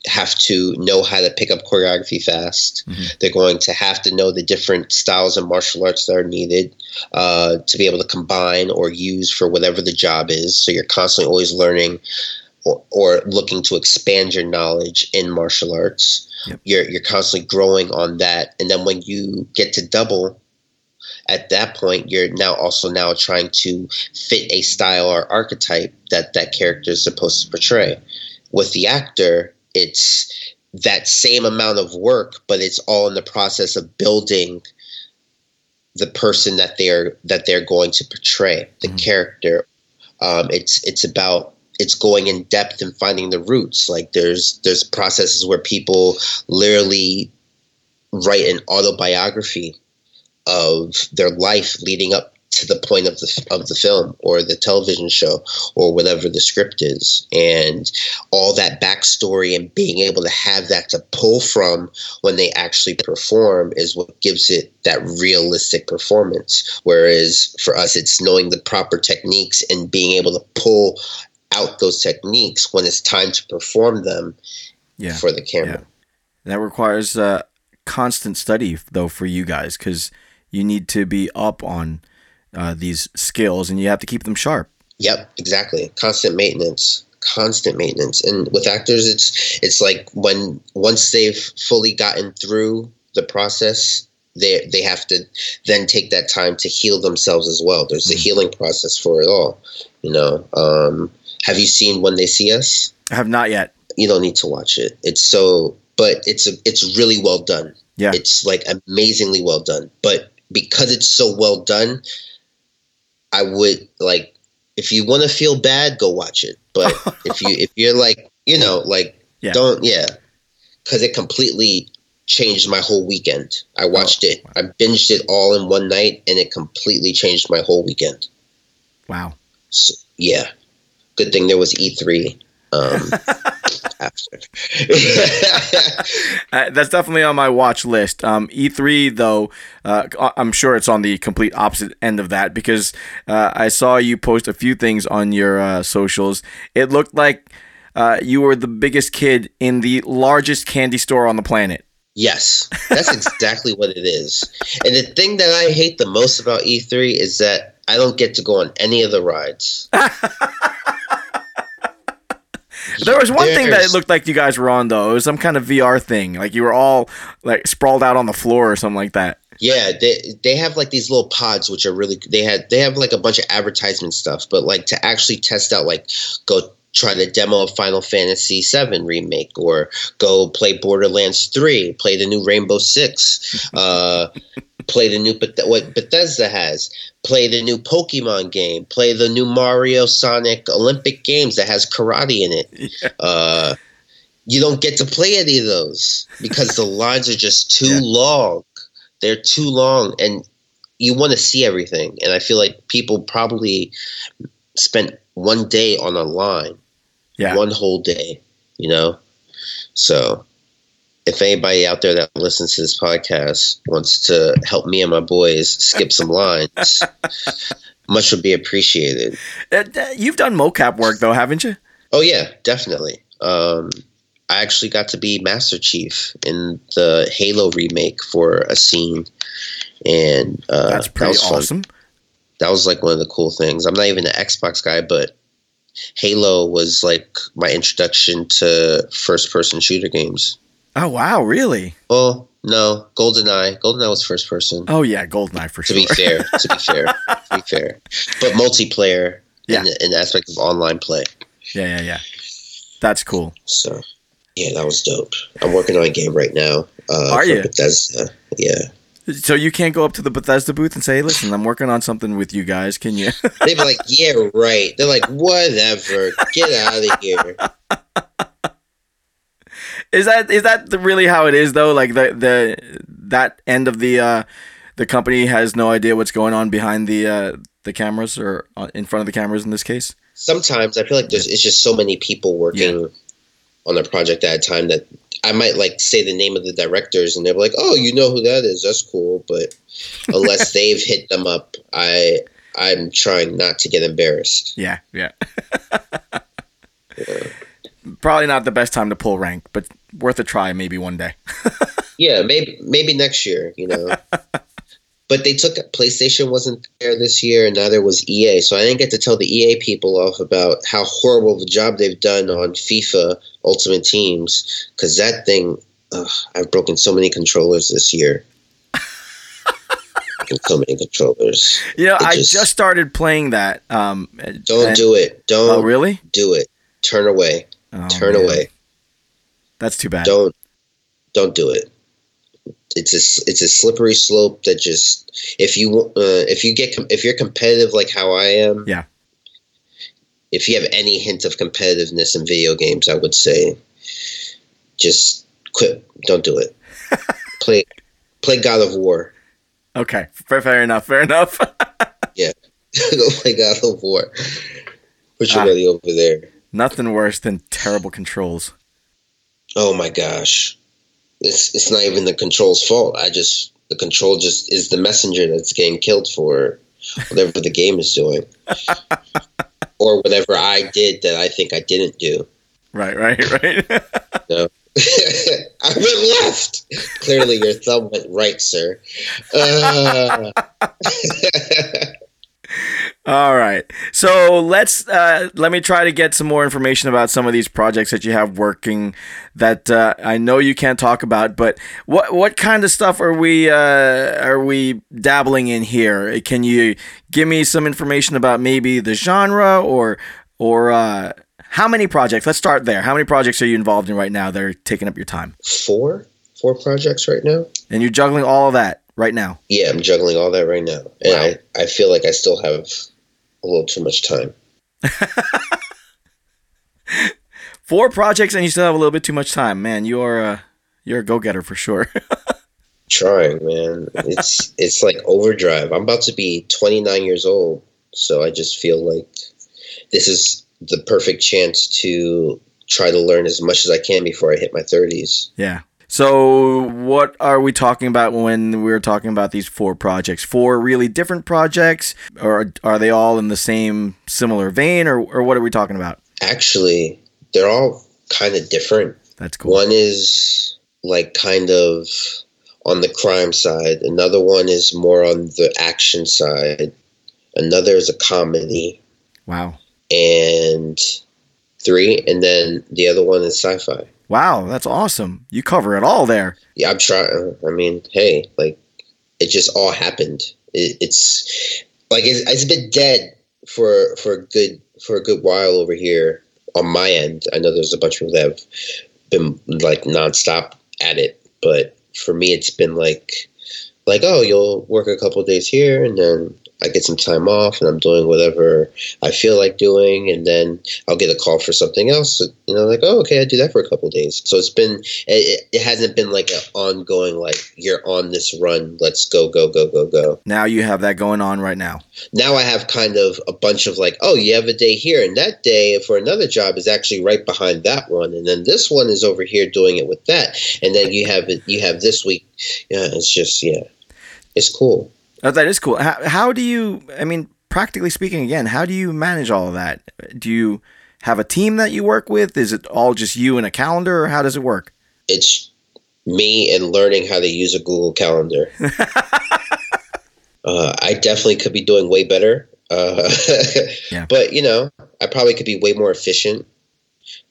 [0.07, 2.85] have to know how to pick up choreography fast.
[2.87, 3.03] Mm-hmm.
[3.21, 6.75] They're going to have to know the different styles of martial arts that are needed
[7.13, 10.57] uh, to be able to combine or use for whatever the job is.
[10.57, 11.99] So you're constantly always learning
[12.65, 16.25] or, or looking to expand your knowledge in martial arts.
[16.47, 16.61] Yep.
[16.65, 20.41] You're you're constantly growing on that, and then when you get to double,
[21.29, 26.35] at that point you're now also now trying to fit a style or archetype that
[26.35, 28.01] that character is supposed to portray.
[28.53, 33.77] With the actor, it's that same amount of work, but it's all in the process
[33.77, 34.63] of building
[35.95, 38.97] the person that they're that they're going to portray, the mm-hmm.
[38.97, 39.67] character.
[40.21, 43.89] Um, it's it's about it's going in depth and finding the roots.
[43.89, 46.17] Like there's there's processes where people
[46.49, 47.33] literally
[48.13, 49.77] write an autobiography
[50.47, 54.57] of their life leading up to the point of the of the film or the
[54.57, 55.43] television show
[55.75, 57.91] or whatever the script is, and
[58.31, 61.91] all that backstory and being able to have that to pull from
[62.23, 66.81] when they actually perform is what gives it that realistic performance.
[66.85, 71.01] Whereas for us, it's knowing the proper techniques and being able to pull
[71.57, 74.35] out those techniques when it's time to perform them
[74.99, 75.17] Yeah.
[75.17, 75.87] for the camera.
[76.45, 77.43] That requires uh,
[77.85, 80.11] constant study, though, for you guys, because
[80.51, 82.01] you need to be up on
[82.55, 84.71] uh, these skills and you have to keep them sharp.
[84.99, 85.93] Yep, exactly.
[85.97, 87.05] Constant maintenance.
[87.21, 88.23] Constant maintenance.
[88.25, 94.07] And with actors it's it's like when once they've fully gotten through the process,
[94.37, 95.25] they they have to
[95.67, 97.87] then take that time to heal themselves as well.
[97.87, 98.19] There's the Mhm.
[98.19, 99.59] healing process for it all.
[100.03, 100.47] You know.
[100.55, 101.11] Um
[101.45, 102.93] have you seen when they see us?
[103.11, 103.75] I have not yet.
[103.97, 104.99] You don't need to watch it.
[105.03, 107.75] It's so but it's a, it's really well done.
[107.97, 108.13] Yeah.
[108.15, 109.91] It's like amazingly well done.
[110.03, 112.01] But because it's so well done,
[113.33, 114.35] I would like
[114.77, 116.57] if you want to feel bad, go watch it.
[116.73, 116.93] But
[117.25, 119.53] if you if you're like you know like Yeah.
[119.53, 120.07] don't yeah,
[120.85, 121.89] because it completely
[122.27, 123.57] changed my whole weekend.
[123.79, 124.45] I watched it.
[124.55, 128.29] I binged it all in one night, and it completely changed my whole weekend.
[129.09, 129.35] Wow.
[129.71, 130.45] So, yeah,
[131.17, 132.39] good thing there was E3
[132.73, 133.11] um.
[136.51, 138.25] Uh, that's definitely on my watch list.
[138.25, 139.51] Um, E3, though,
[139.85, 142.93] uh, I'm sure it's on the complete opposite end of that because
[143.27, 146.43] uh, I saw you post a few things on your uh, socials.
[146.75, 147.53] It looked like
[147.95, 151.85] uh, you were the biggest kid in the largest candy store on the planet.
[152.15, 154.43] Yes, that's exactly what it is.
[154.85, 158.35] And the thing that I hate the most about E3 is that I don't get
[158.35, 159.89] to go on any of the rides.
[163.05, 165.11] There was one thing that it looked like you guys were on, though.
[165.11, 166.35] It was some kind of VR thing.
[166.35, 167.09] Like you were all
[167.43, 169.39] like sprawled out on the floor or something like that.
[169.61, 172.97] Yeah, they they have like these little pods which are really they had they have
[172.97, 176.09] like a bunch of advertisement stuff, but like to actually test out like
[176.47, 182.17] go try the demo of Final Fantasy VII remake or go play Borderlands 3, play
[182.17, 184.29] the new Rainbow 6, uh
[184.87, 186.89] play the new Beth- what Bethesda has,
[187.23, 192.41] play the new Pokemon game, play the new Mario Sonic Olympic Games that has karate
[192.41, 193.15] in it.
[193.21, 193.75] Uh
[194.47, 198.01] you don't get to play any of those because the lines are just too Yeah.
[198.03, 198.65] long.
[199.21, 200.43] They're too long and
[200.99, 202.17] you want to see everything.
[202.23, 203.93] And I feel like people probably
[204.79, 206.79] spent one day on a line,
[207.37, 207.55] Yeah.
[207.57, 208.41] one whole day,
[208.79, 209.19] you know?
[209.95, 210.45] So
[211.27, 215.21] if anybody out there that listens to this podcast wants to help me and my
[215.21, 217.03] boys skip some lines,
[218.09, 219.37] much would be appreciated.
[219.71, 219.85] Uh,
[220.17, 221.77] You've done mocap work, though, haven't you?
[222.13, 223.23] Oh yeah, definitely.
[223.43, 223.91] Um,
[224.49, 229.27] I actually got to be Master Chief in the Halo remake for a scene,
[230.07, 231.85] and uh, That's that pretty was fun.
[232.61, 233.87] That was like one of the cool things.
[233.87, 235.37] I'm not even an Xbox guy, but
[236.17, 240.59] Halo was like my introduction to first-person shooter games.
[240.97, 241.95] Oh wow, really?
[242.11, 243.79] Well, no, GoldenEye.
[243.81, 244.85] GoldenEye was first person.
[244.89, 246.03] Oh yeah, Goldeneye for to sure.
[246.03, 247.99] To be fair, to be fair, to be fair,
[248.41, 249.79] but multiplayer Yeah.
[249.81, 251.25] in, the, in the aspect of online play.
[251.75, 252.19] yeah, yeah, yeah.
[253.01, 253.55] That's cool.
[253.67, 254.01] So,
[254.57, 255.33] yeah, that was dope.
[255.63, 256.87] I'm working on a game right now.
[257.09, 257.63] Uh, Are you?
[257.63, 258.29] Bethesda.
[258.57, 258.89] Yeah.
[259.33, 261.91] So you can't go up to the Bethesda booth and say, hey, "Listen, I'm working
[261.91, 262.97] on something with you guys.
[262.97, 264.95] Can you?" They'd be like, yeah, right.
[264.97, 266.31] They're like, whatever.
[266.55, 267.57] Get out of here.
[270.13, 271.93] is that is that really how it is though?
[271.93, 274.43] Like the the that end of the uh,
[274.97, 278.89] the company has no idea what's going on behind the uh, the cameras or uh,
[278.95, 280.15] in front of the cameras in this case.
[280.35, 283.11] Sometimes I feel like there's it's just so many people working
[283.85, 285.07] on a project at a time that
[285.45, 288.31] I might like say the name of the directors and they're like, oh, you know
[288.31, 288.83] who that is.
[288.83, 289.45] That's cool.
[289.49, 289.77] But
[290.29, 292.39] unless they've hit them up, I
[292.77, 294.75] I'm trying not to get embarrassed.
[294.77, 295.33] Yeah, yeah.
[298.21, 299.87] Probably not the best time to pull rank, but
[300.19, 301.35] worth a try maybe one day.
[302.19, 304.17] Yeah, maybe maybe next year, you know.
[305.29, 308.61] but they took PlayStation wasn't there this year, and neither was EA.
[308.61, 311.67] So I didn't get to tell the EA people off about how horrible of a
[311.67, 315.77] job they've done on FIFA Ultimate Teams because that thing,
[316.13, 318.45] ugh, I've broken so many controllers this year.
[320.65, 321.79] So many controllers.
[321.99, 323.83] You know, It I just- just started playing that.
[323.91, 324.29] Um,
[324.65, 325.47] Don't and- do it.
[325.47, 326.21] Don't Oh, really?
[326.33, 326.69] do it.
[327.03, 327.67] Turn away.
[327.93, 328.45] Oh, Turn man.
[328.47, 328.69] away.
[329.79, 330.25] That's too bad.
[330.25, 330.57] Don't
[331.35, 331.91] don't do it.
[332.97, 337.07] It's a it's a slippery slope that just if you uh, if you get com-
[337.11, 339.05] if you're competitive like how I am, Yeah.
[340.51, 343.77] If you have any hint of competitiveness in video games, I would say
[344.97, 346.09] just quit.
[346.23, 346.75] Don't do it.
[347.61, 347.85] play
[348.43, 349.35] play God of War.
[349.95, 351.07] Okay, fair, fair enough.
[351.07, 351.59] Fair enough.
[352.35, 352.53] Yeah,
[353.17, 354.31] go play God of War.
[355.39, 355.67] Put your Ah.
[355.67, 356.49] money over there.
[356.73, 358.75] Nothing worse than terrible controls.
[359.75, 360.78] Oh my gosh.
[361.41, 363.17] It's it's not even the control's fault.
[363.17, 366.79] I just the control just is the messenger that's getting killed for
[367.29, 368.45] whatever the game is doing.
[369.99, 372.47] or whatever I did that I think I didn't do.
[372.93, 374.03] Right, right, right.
[374.49, 374.69] No.
[374.99, 376.85] I went left.
[377.21, 378.99] Clearly, your thumb went right, sir.
[379.55, 380.51] Uh,
[383.27, 383.91] All right.
[384.13, 387.69] So let's uh, let me try to get some more information about some of these
[387.69, 389.15] projects that you have working
[389.55, 391.57] that uh, I know you can't talk about.
[391.57, 396.41] But what what kind of stuff are we uh, are we dabbling in here?
[396.41, 396.97] Can you
[397.31, 400.19] give me some information about maybe the genre or
[400.59, 402.47] or uh, how many projects?
[402.47, 403.03] Let's start there.
[403.03, 405.57] How many projects are you involved in right now that are taking up your time?
[405.63, 406.27] four,
[406.61, 407.67] four projects right now.
[407.91, 409.59] And you're juggling all of that right now.
[409.69, 411.43] Yeah, I'm juggling all that right now, and Wow.
[411.77, 412.87] I, I feel like I still have
[413.63, 414.55] a little too much time.
[417.83, 419.83] Four projects, and you still have a little bit too much time.
[419.83, 420.63] Man, you're a
[421.05, 422.07] you're a go getter for sure.
[423.11, 424.09] Trying, man.
[424.15, 425.93] It's it's like overdrive.
[425.93, 427.83] I'm about to be 29 years old,
[428.15, 429.27] so I just feel like
[430.13, 434.53] this is the perfect chance to try to learn as much as I can before
[434.53, 435.51] I hit my 30s.
[435.57, 435.81] Yeah.
[436.11, 440.43] So, what are we talking about when we're talking about these four projects?
[440.43, 445.43] Four really different projects, or are they all in the same similar vein, or, or
[445.43, 446.21] what are we talking about?
[446.41, 447.21] Actually,
[447.53, 449.17] they're all kind of different.
[449.37, 449.73] That's cool.
[449.73, 452.09] One is like kind of
[452.87, 453.99] on the crime side.
[454.01, 456.91] Another one is more on the action side.
[457.55, 459.01] Another is a comedy.
[459.45, 459.79] Wow.
[460.11, 460.99] And
[461.85, 464.09] three, and then the other one is sci-fi.
[464.29, 465.47] Wow, that's awesome.
[465.51, 466.57] You cover it all there.
[466.77, 467.57] Yeah, I'm trying.
[467.67, 468.79] I mean, hey, like
[469.41, 470.43] it just all happened.
[470.75, 473.35] It, it's like it's, it's been dead
[473.67, 476.43] for for a good for a good while over here
[476.75, 477.45] on my end.
[477.55, 481.97] I know there's a bunch of people that have been like nonstop at it, but
[482.15, 483.33] for me, it's been like
[484.07, 487.81] like oh, you'll work a couple days here, and then I get some time off,
[487.81, 488.91] and I'm doing whatever
[489.23, 492.41] I feel like doing, and then I'll get a call for something else.
[492.67, 494.43] You know, like oh, okay, I do that for a couple of days.
[494.45, 498.97] So it's been it, it hasn't been like an ongoing like you're on this run.
[499.01, 500.41] Let's go, go, go, go, go.
[500.47, 502.01] Now you have that going on right now.
[502.33, 505.25] Now I have kind of a bunch of like, oh, you have a day here,
[505.25, 508.89] and that day for another job is actually right behind that one, and then this
[508.89, 511.61] one is over here doing it with that, and then you have it.
[511.67, 512.47] You have this week.
[512.89, 513.83] Yeah, it's just yeah,
[514.55, 515.11] it's cool.
[515.43, 515.97] Oh, that is cool.
[515.97, 519.75] How, how do you, I mean, practically speaking, again, how do you manage all of
[519.75, 520.03] that?
[520.39, 520.83] Do you
[521.23, 522.57] have a team that you work with?
[522.57, 524.93] Is it all just you and a calendar, or how does it work?
[525.29, 525.71] It's
[526.27, 528.71] me and learning how to use a Google Calendar.
[530.65, 532.69] uh, I definitely could be doing way better.
[532.91, 533.29] Uh,
[534.11, 534.27] Yeah.
[534.29, 536.67] But, you know, I probably could be way more efficient.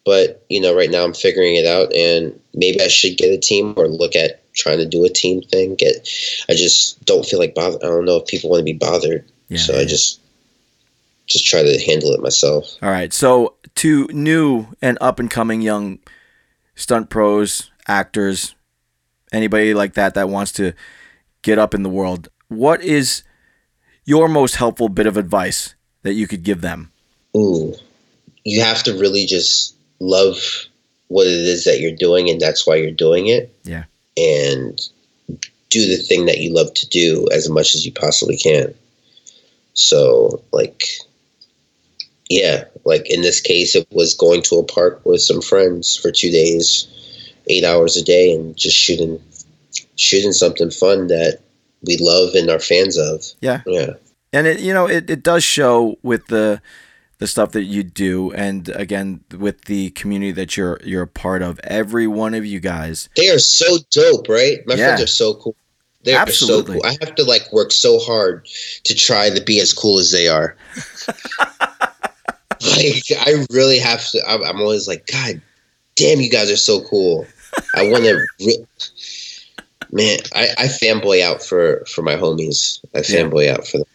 [0.07, 3.37] But, you know, right now I'm figuring it out and maybe I should get a
[3.37, 5.75] team or look at trying to do a team thing.
[5.75, 6.07] Get
[6.47, 9.29] I just don't feel like bother I don't know if people want to be bothered.
[9.49, 10.21] Yeah, so yeah, I just
[11.25, 12.77] just try to handle it myself.
[12.81, 13.11] All right.
[13.11, 15.99] So, to new and up and coming young
[16.73, 18.55] stunt pros, actors,
[19.33, 20.71] anybody like that that wants to
[21.41, 23.23] get up in the world, what is
[24.05, 26.93] your most helpful bit of advice that you could give them?
[27.35, 27.75] Ooh.
[28.45, 30.37] You have to really just love
[31.07, 33.53] what it is that you're doing and that's why you're doing it.
[33.63, 33.85] Yeah.
[34.17, 34.79] And
[35.69, 38.73] do the thing that you love to do as much as you possibly can.
[39.73, 40.83] So, like,
[42.29, 46.11] yeah, like in this case, it was going to a park with some friends for
[46.11, 46.87] two days,
[47.47, 49.21] eight hours a day, and just shooting,
[49.95, 51.41] shooting something fun that
[51.85, 53.23] we love and are fans of.
[53.41, 53.61] Yeah.
[53.65, 53.93] Yeah.
[54.33, 56.61] and it you know it, it does show with the
[57.19, 61.41] the stuff that you do and again with the community that you're you're a part
[61.41, 64.59] of every one of you guys They are so dope, right?
[64.67, 64.87] My Yeah.
[64.87, 65.55] friends are so cool.
[66.03, 66.75] They're Absolutely.
[66.77, 66.89] so cool.
[66.89, 68.47] I have to like work so hard
[68.83, 70.55] to try to be as cool as they are.
[71.67, 74.21] like I really have to.
[74.27, 75.41] I'm, I'm always like, God
[75.95, 77.25] damn, you guys are so cool.
[77.75, 78.25] I want to.
[78.45, 78.65] Re-
[79.91, 82.83] Man, I, I fanboy out for for my homies.
[82.93, 83.23] I Yeah.
[83.23, 83.86] fanboy out for them.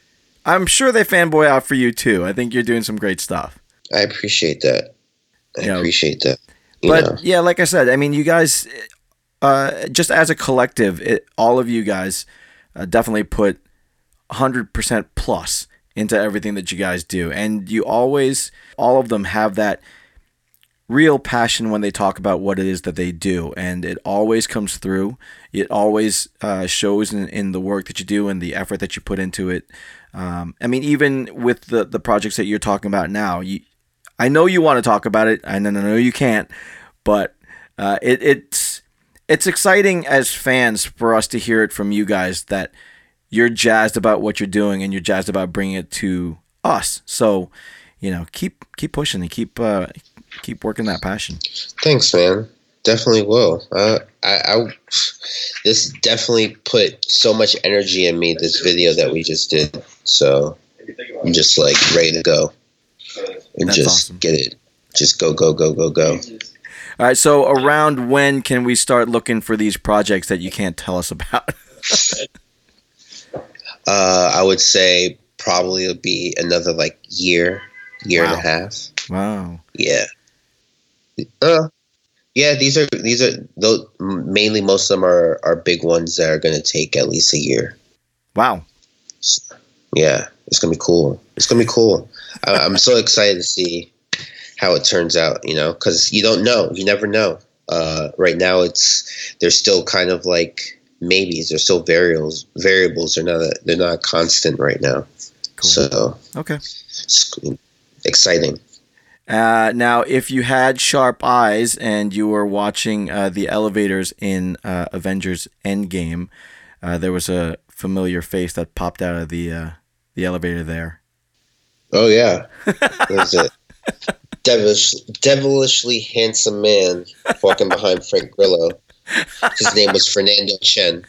[0.47, 3.59] I'm sure they fanboy out for you too i think you're doing some great stuff
[3.95, 4.95] I appreciate that.
[5.59, 5.77] I Yeah.
[5.77, 6.39] appreciate that.
[6.81, 7.17] You but know.
[7.23, 8.67] yeah like i said i mean you guys
[9.43, 12.27] uh, just as a collective it, all of you guys
[12.77, 13.59] uh, definitely put
[14.31, 19.57] 100% plus into everything that you guys do and you always all of them have
[19.57, 19.81] that
[20.89, 24.47] real passion when they talk about what it is that they do and it always
[24.47, 25.17] comes through
[25.53, 28.95] it always uh, shows in, in the work that you do and the effort that
[28.97, 29.69] you put into it
[30.15, 33.61] um, i mean even with the, the projects that you're talking about now you
[34.19, 36.51] i know you want to talk about it and i know you can't
[37.05, 37.35] but
[37.79, 38.83] uh, it, it's
[39.29, 42.73] it's exciting as fans for us to hear it from you guys that
[43.31, 47.51] you're jazzed about what you're doing and you're jazzed about bringing it to us so
[48.03, 49.87] you know, keep keep pushing and keep uh,
[50.43, 51.39] keep working that passion.
[51.83, 52.49] Thanks, man.
[52.85, 53.63] Definitely will.
[53.71, 54.67] Uh, I, I,
[55.65, 58.35] this definitely put so much energy in me.
[58.39, 59.83] This video that we just did.
[60.05, 60.57] So
[61.25, 62.53] I'm just like ready to go
[63.57, 64.19] and That's just awesome.
[64.19, 64.57] get it.
[64.97, 66.15] Just go, go, go, go, go.
[66.99, 67.17] All right.
[67.17, 71.11] So around when can we start looking for these projects that you can't tell us
[71.11, 71.51] about?
[73.87, 77.63] Uh, I would say probably it'll be another like year,
[78.05, 78.31] year Wow.
[78.35, 78.89] and a half.
[79.11, 79.61] wow.
[79.75, 80.05] Yeah.
[81.41, 81.69] Uh,
[82.35, 86.31] yeah, these are these are those mainly most of them are are big ones that
[86.31, 87.77] are going to take at least a year.
[88.35, 88.65] Wow.
[89.95, 91.21] Yeah, it's gonna be cool.
[91.37, 92.09] It's gonna be cool.
[92.45, 93.93] I, I'm so excited to see
[94.59, 95.47] how it turns out.
[95.47, 96.71] You know, because you don't know.
[96.73, 97.39] You never know.
[97.69, 101.51] Uh, right now, it's they're still kind of like maybes.
[101.51, 102.47] They're still variables.
[102.57, 103.15] Variables.
[103.15, 103.53] They're not.
[103.65, 105.07] They're not constant right now.
[105.57, 105.71] Cool.
[105.71, 106.55] So Okay.
[106.57, 107.39] it's
[108.05, 108.59] exciting.
[109.29, 114.57] Uh, now, if you had sharp eyes and you were watching uh, the elevators in
[114.65, 116.29] uh, Avengers Endgame,
[116.83, 119.71] uh, there was a familiar face that popped out of the uh,
[120.15, 121.01] the elevator there.
[121.93, 122.47] Oh yeah,
[123.09, 123.49] there's a
[124.43, 127.05] devilish, devilishly handsome man
[127.43, 128.71] walking behind Frank Grillo.
[129.59, 131.05] His name was Fernando Chien.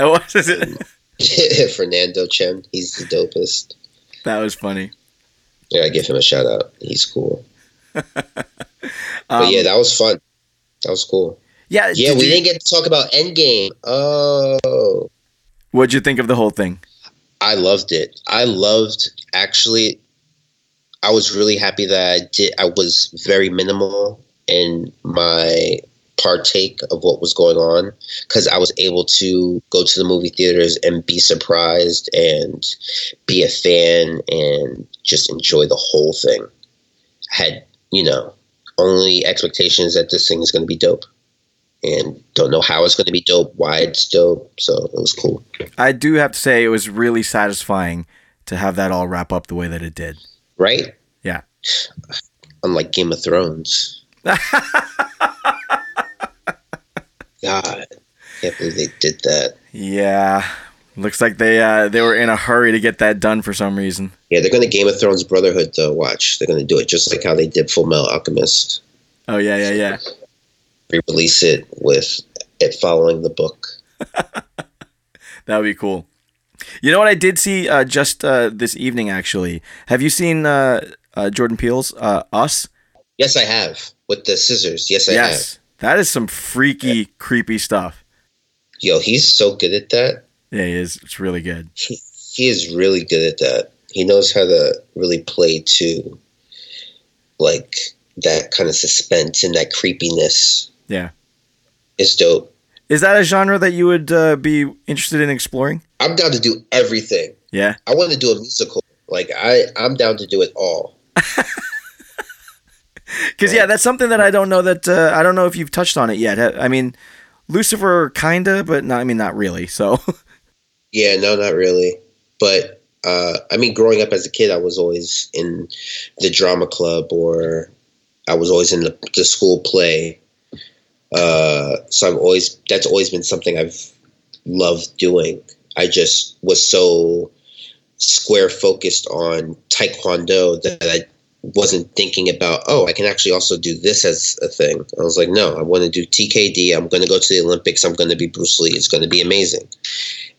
[0.00, 0.68] Oh, what is it?
[1.76, 2.64] Fernando Chien.
[2.72, 3.74] He's the dopest.
[4.24, 4.90] that was funny.
[5.70, 6.72] Yeah, I give him a shout out.
[6.80, 7.44] He's cool.
[7.92, 8.06] But
[9.30, 10.20] Um, yeah, that was fun.
[10.84, 11.38] That was cool.
[11.68, 11.92] yeah.
[11.94, 13.70] Yeah, did we you- didn't get to talk about Endgame.
[13.84, 15.08] Oh,
[15.70, 16.78] What'd you think of the whole thing?
[17.40, 18.20] I loved it.
[18.26, 19.98] I loved actually.
[21.02, 22.52] I was really happy that I did.
[22.58, 25.78] I was very minimal in my
[26.18, 27.90] partake of what was going on
[28.28, 32.64] because I was able to go to the movie theaters and be surprised and
[33.26, 36.46] be a fan and just enjoy the whole thing.
[37.32, 38.34] I had you know
[38.78, 41.04] only expectations that this thing is going to be dope
[41.82, 44.52] and don't know how it's going to be dope, why it's dope.
[44.58, 45.44] So it was cool.
[45.78, 48.06] I do have to say it was really satisfying
[48.46, 50.16] to have that all wrap up the way that it did.
[50.58, 50.94] right?
[51.22, 51.42] Yeah.
[52.62, 54.04] Unlike Game of Thrones.
[54.24, 54.38] God,
[57.44, 57.86] I
[58.40, 59.56] can't believe they did that.
[59.72, 60.48] Yeah.
[60.96, 63.76] Looks like they uh, they were in a hurry to get that done for some
[63.76, 64.12] reason.
[64.28, 66.38] Yeah, they're going to Game of Thrones Brotherhood to watch.
[66.38, 68.82] They're going to do it just like how they did Full Metal Alchemist.
[69.28, 69.98] Oh yeah, yeah, yeah.
[70.90, 72.20] Re-release it with
[72.60, 73.68] it following the book.
[75.46, 76.06] That would be cool.
[76.80, 79.62] You know what I did see uh, just uh, this evening actually.
[79.86, 82.68] Have you seen uh, uh, Jordan Peele's uh, Us?
[83.18, 84.90] Yes, I have with the scissors.
[84.90, 85.58] Yes, I yes.
[85.78, 88.04] That is some freaky, creepy stuff.
[88.80, 90.24] Yo, he's so good at that.
[90.52, 90.96] Yeah, he is.
[90.96, 91.70] It's really good.
[91.74, 91.98] He,
[92.32, 93.72] he is really good at that.
[93.90, 96.18] He knows how to really play to
[97.38, 97.76] like
[98.18, 100.70] that kind of suspense and that creepiness.
[100.86, 101.10] Yeah.
[101.98, 102.54] It's dope.
[102.88, 105.82] Is that a genre that you would uh, be interested in exploring?
[105.98, 107.34] I'm down to do everything.
[107.50, 107.76] Yeah.
[107.86, 108.84] I want to do a musical.
[109.08, 110.98] Like I, I'm down to do it all.
[113.30, 115.70] Because yeah, that's something that I don't know that uh, I don't know if you've
[115.70, 116.58] touched on it yet.
[116.60, 116.94] I mean,
[117.48, 119.00] Lucifer kinda, but not.
[119.00, 119.66] I mean, not really.
[119.66, 120.00] So
[120.92, 121.94] Yeah, no, not really.
[122.38, 125.68] But uh, I mean, growing up as a kid, I was always in
[126.18, 127.70] the drama club, or
[128.28, 130.20] I was always in the, the school play.
[131.14, 133.90] Uh, so I've always that's always been something I've
[134.46, 135.42] loved doing.
[135.76, 137.30] I just was so
[137.96, 141.06] square focused on taekwondo that I
[141.42, 144.84] wasn't thinking about oh I can actually also do this as a thing.
[144.98, 146.76] I was like no I want to do TKD.
[146.76, 147.84] I'm going to go to the Olympics.
[147.84, 148.70] I'm going to be Bruce Lee.
[148.70, 149.68] It's going to be amazing.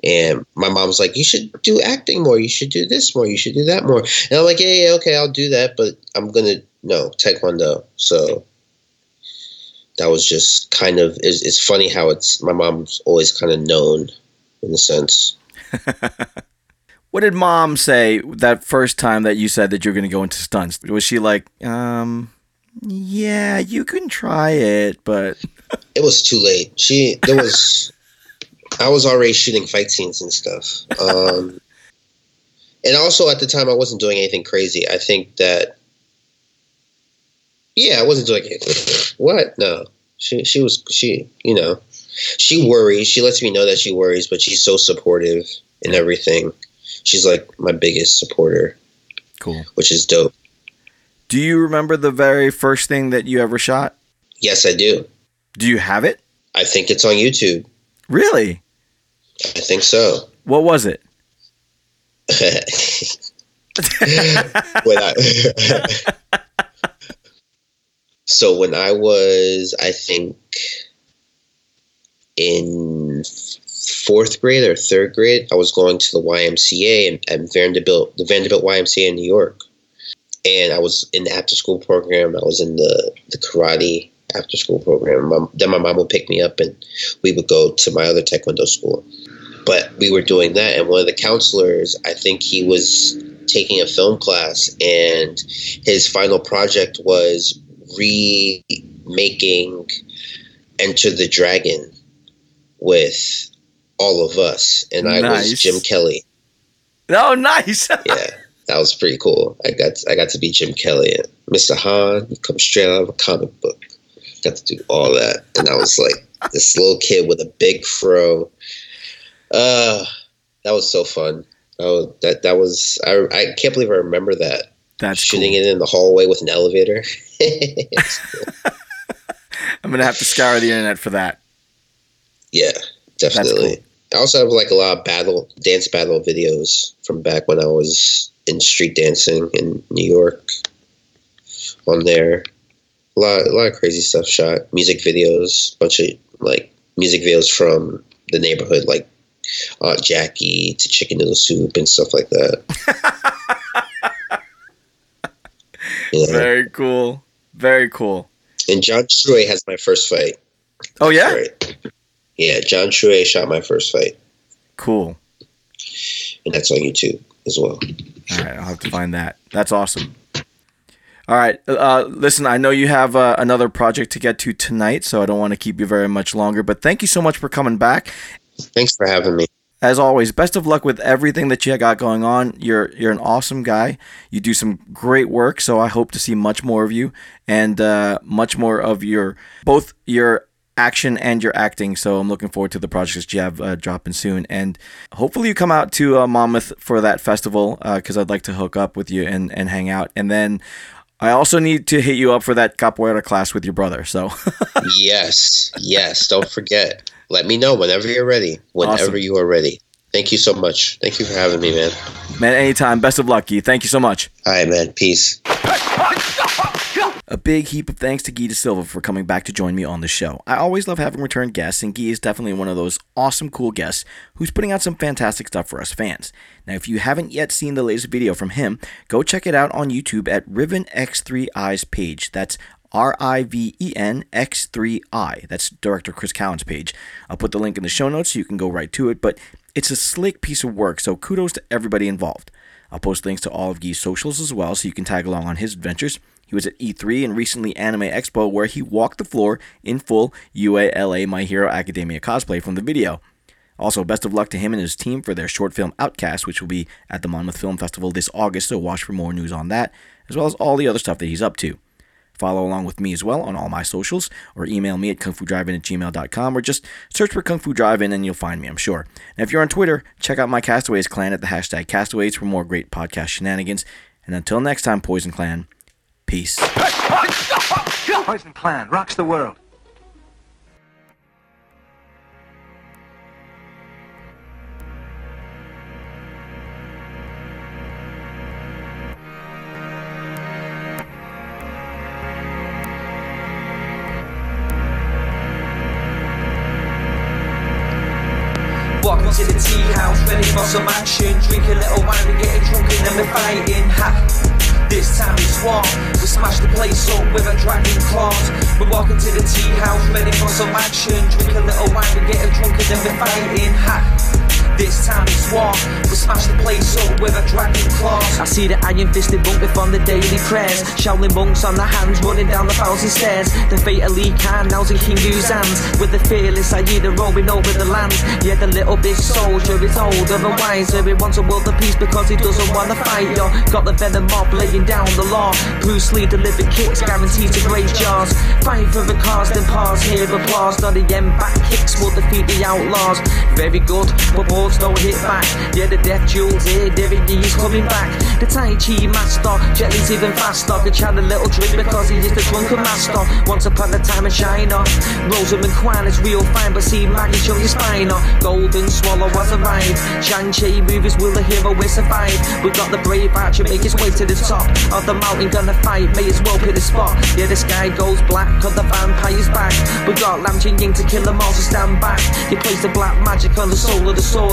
[0.04, 2.38] And my mom's like, you should do acting more.
[2.38, 3.26] You should do this more.
[3.26, 4.00] You should do that more.
[4.00, 5.78] And I'm like, yeah, yeah, okay, I'll do that.
[5.78, 7.86] But I'm going to, no, Taekwondo.
[7.96, 8.44] So
[9.98, 13.62] that was just kind of, it's, it's funny how it's, my mom's always kind of
[13.62, 14.10] known
[14.62, 15.38] in a sense.
[17.14, 20.24] What did mom say that first time that you said that you're going to go
[20.24, 20.80] into stunts?
[20.82, 22.34] Was she like, um,
[22.82, 25.38] yeah, you can try it, but
[25.94, 26.80] It was too late.
[26.80, 27.94] She, there was,
[28.80, 30.68] I was already shooting fight scenes and stuff.
[31.00, 31.62] Um,
[32.84, 34.90] and also at the time, I wasn't doing anything crazy.
[34.90, 35.78] I think that,
[37.76, 39.14] yeah, I wasn't doing it.
[39.20, 39.56] What?
[39.60, 39.86] No.
[40.18, 41.80] She, she was, she, you know,
[42.40, 43.08] she worries.
[43.08, 45.48] She lets me know that she worries, but she's so supportive
[45.84, 46.52] in everything.
[47.04, 48.78] She's like my biggest supporter,
[49.40, 49.64] cool.
[49.76, 50.34] which is dope.
[51.30, 53.96] Do you remember the very first thing that you ever shot?
[54.40, 55.08] Yes, I do.
[55.58, 56.20] Do you have it?
[56.56, 57.66] I think it's on YouTube.
[58.10, 58.62] Really?
[59.44, 60.30] I think so.
[60.44, 61.02] What was it?
[64.84, 65.14] when I,
[68.26, 70.38] so when I was, I think,
[72.36, 73.24] in
[73.88, 78.64] fourth grade or third grade, I was going to the YMCA and Vanderbilt, the Vanderbilt
[78.64, 79.62] YMCA in New York,
[80.46, 82.36] and I was in the after school program.
[82.36, 85.30] I was in the the karate after school program.
[85.30, 86.76] My, then my mom would pick me up, and
[87.22, 89.06] we would go to my other taekwondo school.
[89.66, 93.18] But we were doing that, and one of the counselors, I think he was
[93.48, 95.42] taking a film class, and
[95.86, 97.60] his final project was
[97.98, 99.88] remaking
[100.80, 101.92] Enter the Dragon
[102.80, 103.50] with
[104.00, 105.52] all of us, and I Nice.
[105.52, 106.24] was Jim Kelly.
[107.10, 107.88] Oh, nice.
[108.06, 108.28] Yeah,
[108.68, 109.58] that was pretty cool.
[109.66, 111.76] I got I got to be Jim Kelly and Mr.
[111.76, 112.28] Han.
[112.30, 113.84] You come straight out of a comic book.
[114.44, 117.86] Got to do all that, and I was like this little kid with a big
[117.86, 118.50] fro.
[119.52, 120.04] Uh,
[120.64, 121.46] that was so fun.
[121.80, 125.62] Oh, that that was I I can't believe I remember that That's shooting cool.
[125.62, 127.04] it in the hallway with an elevator.
[129.84, 131.40] I'm gonna have to scour the internet for that.
[132.52, 132.72] yeah,
[133.30, 133.84] definitely.
[134.14, 137.66] I also have like a lot of battle dance battle videos from back when I
[137.66, 140.50] was in street dancing in New York.
[141.86, 142.44] On there,
[143.18, 144.72] a lot, a lot of crazy stuff shot.
[144.72, 146.10] Music videos, bunch of
[146.40, 149.10] like music videos from the neighborhood, like
[149.82, 152.64] Aunt Jackie to Chicken Noodle Soup and stuff like that.
[156.14, 156.28] Know?
[156.28, 157.24] Very cool.
[157.56, 158.30] Very cool.
[158.70, 160.36] And John Truey has my first fight.
[161.02, 161.34] Oh yeah.
[161.34, 161.78] Right.
[162.38, 164.18] Yeah, John Truey shot my first fight,
[164.78, 165.18] Cool.
[166.46, 167.80] and that's on YouTube as well.
[168.32, 169.38] All right, I'll have to find that.
[169.52, 170.16] That's awesome.
[171.28, 172.46] All right, uh, listen.
[172.46, 175.52] I know you have uh, another project to get to tonight, so I don't want
[175.54, 176.64] to keep you very much longer.
[176.64, 178.12] But thank you so much for coming back.
[178.60, 179.46] Thanks for having me.
[179.82, 182.54] As always, best of luck with everything that you got going on.
[182.58, 183.98] You're you're an awesome guy.
[184.32, 187.14] You do some great work, so I hope to see much more of you
[187.48, 190.48] and uh, much more of your both your
[190.78, 191.96] action and your acting.
[191.96, 194.78] So I'm looking forward to the projects you have uh, dropping soon, and
[195.14, 198.76] hopefully you come out to uh, Monmouth for that festival because I'd like to hook
[198.78, 200.12] up with you and and hang out.
[200.16, 200.62] And then
[201.20, 204.04] I also need to hit you up for that capoeira class with your brother.
[204.04, 204.30] So
[204.98, 206.28] yes, yes.
[206.28, 207.10] Don't forget.
[207.30, 208.60] Let me know whenever you're ready.
[208.74, 209.18] Whenever Awesome.
[209.18, 209.80] you are ready.
[210.12, 211.00] Thank you so much.
[211.00, 211.92] Thank you for having me, man.
[212.40, 213.00] man, anytime.
[213.00, 213.62] Best of luck, Guy.
[213.62, 214.30] Thank you so much.
[214.46, 214.94] All right, man.
[214.94, 215.42] Peace.
[217.34, 219.84] A big heap of thanks to Guy Da Silva for coming back to join me
[219.84, 220.44] on the show.
[220.46, 223.72] I always love having returned guests, and Guy is definitely one of those awesome, cool
[223.72, 224.06] guests
[224.36, 226.32] who's putting out some fantastic stuff for us fans.
[226.68, 228.78] Now, if you haven't yet seen the latest video from him,
[229.08, 232.32] go check it out on YouTube at Riven X3I's page.
[232.32, 232.60] That's
[232.92, 235.48] R I V E N X 3I.
[235.48, 236.94] That's director Chris Cowan's page.
[237.32, 239.22] I'll put the link in the show notes so you can go right to it,
[239.22, 239.40] but
[239.74, 242.52] it's a slick piece of work, so kudos to everybody involved.
[242.92, 245.46] I'll post links to all of Guy's socials as well so you can tag along
[245.46, 246.20] on his adventures.
[246.54, 250.32] He was at E3 and recently Anime Expo where he walked the floor in full
[250.56, 253.22] UALA My Hero Academia cosplay from the video.
[253.80, 256.62] Also, best of luck to him and his team for their short film Outcast, which
[256.62, 259.70] will be at the Monmouth Film Festival this August, so watch for more news on
[259.70, 259.92] that,
[260.30, 261.80] as well as all the other stuff that he's up to.
[262.38, 265.76] Follow along with me as well on all my socials, or email me at kungfudrivein
[265.76, 269.08] at gmail.com, or just search for Kung Fu Drive-In and you'll find me, I'm sure.
[269.36, 272.46] And if you're on Twitter, check out my Castaways clan at the hashtag Castaways for
[272.46, 273.86] more great podcast shenanigans.
[274.28, 275.68] And until next time, Poison Clan,
[276.34, 276.58] peace.
[278.26, 279.56] Poison Clan rocks the world.
[299.04, 301.40] Walking to the tea house, ready for some action.
[301.42, 303.90] Drink a little wine, we getting drunk and then we're fighting.
[303.92, 304.53] Ha!
[304.94, 305.82] This time it's war.
[306.22, 308.52] We smash the place up with a dragon claws.
[308.80, 311.18] We're walking to the tea house, ready for some action.
[311.32, 313.74] Drink a little wine, we getting drunk and then we're fighting.
[313.74, 314.33] Ha!
[314.78, 315.72] This time it's war.
[316.10, 318.40] We smash the place up with a dragon claws.
[318.40, 320.82] I see the iron fisted monk from the daily prayers.
[320.98, 323.54] Shaolin monks on the hands running down the thousand stairs.
[323.70, 325.78] The fatally Khan now's in King Yu's hands.
[326.00, 328.14] With the fearless Aida rolling over the land.
[328.44, 330.90] Yeah, the little big soldier is old, otherwise.
[330.90, 333.30] He wants a world of peace because he doesn't want to fight.
[333.38, 335.54] Yo, got the venom mob laying down the law.
[335.82, 338.34] Bruce Lee delivered kicks, guaranteed to break jaws.
[338.66, 340.82] Fight for the cause, then pause, hear applause.
[340.82, 343.20] Not the end back kicks will defeat the outlaws.
[343.56, 345.44] Very good, but swords don't hit back.
[345.76, 348.08] Yeah, the death jewels here, Derek Lee's coming back.
[348.40, 350.74] The Tai Chi master, Jet Li's even faster.
[350.84, 353.24] Could chant a little drink because he is the drunken master.
[353.46, 354.84] Once upon a time in China,
[355.28, 358.20] Rosamund Kwan is real fine, but see Maggie Cheung is finer.
[358.40, 360.00] Golden Swallow has arrived.
[360.24, 362.36] Shang-Chi movies, will the hero will survive?
[362.64, 365.76] We got the brave archer make his way to the top of the mountain, gonna
[365.84, 367.16] fight, may as well pick the spot.
[367.36, 369.74] Yeah, the sky goes black, cause the vampire's back.
[370.08, 372.20] We got Lam Ching Ying to kill them all, so stand back.
[372.50, 374.53] He plays the black magic on the soul of the sword,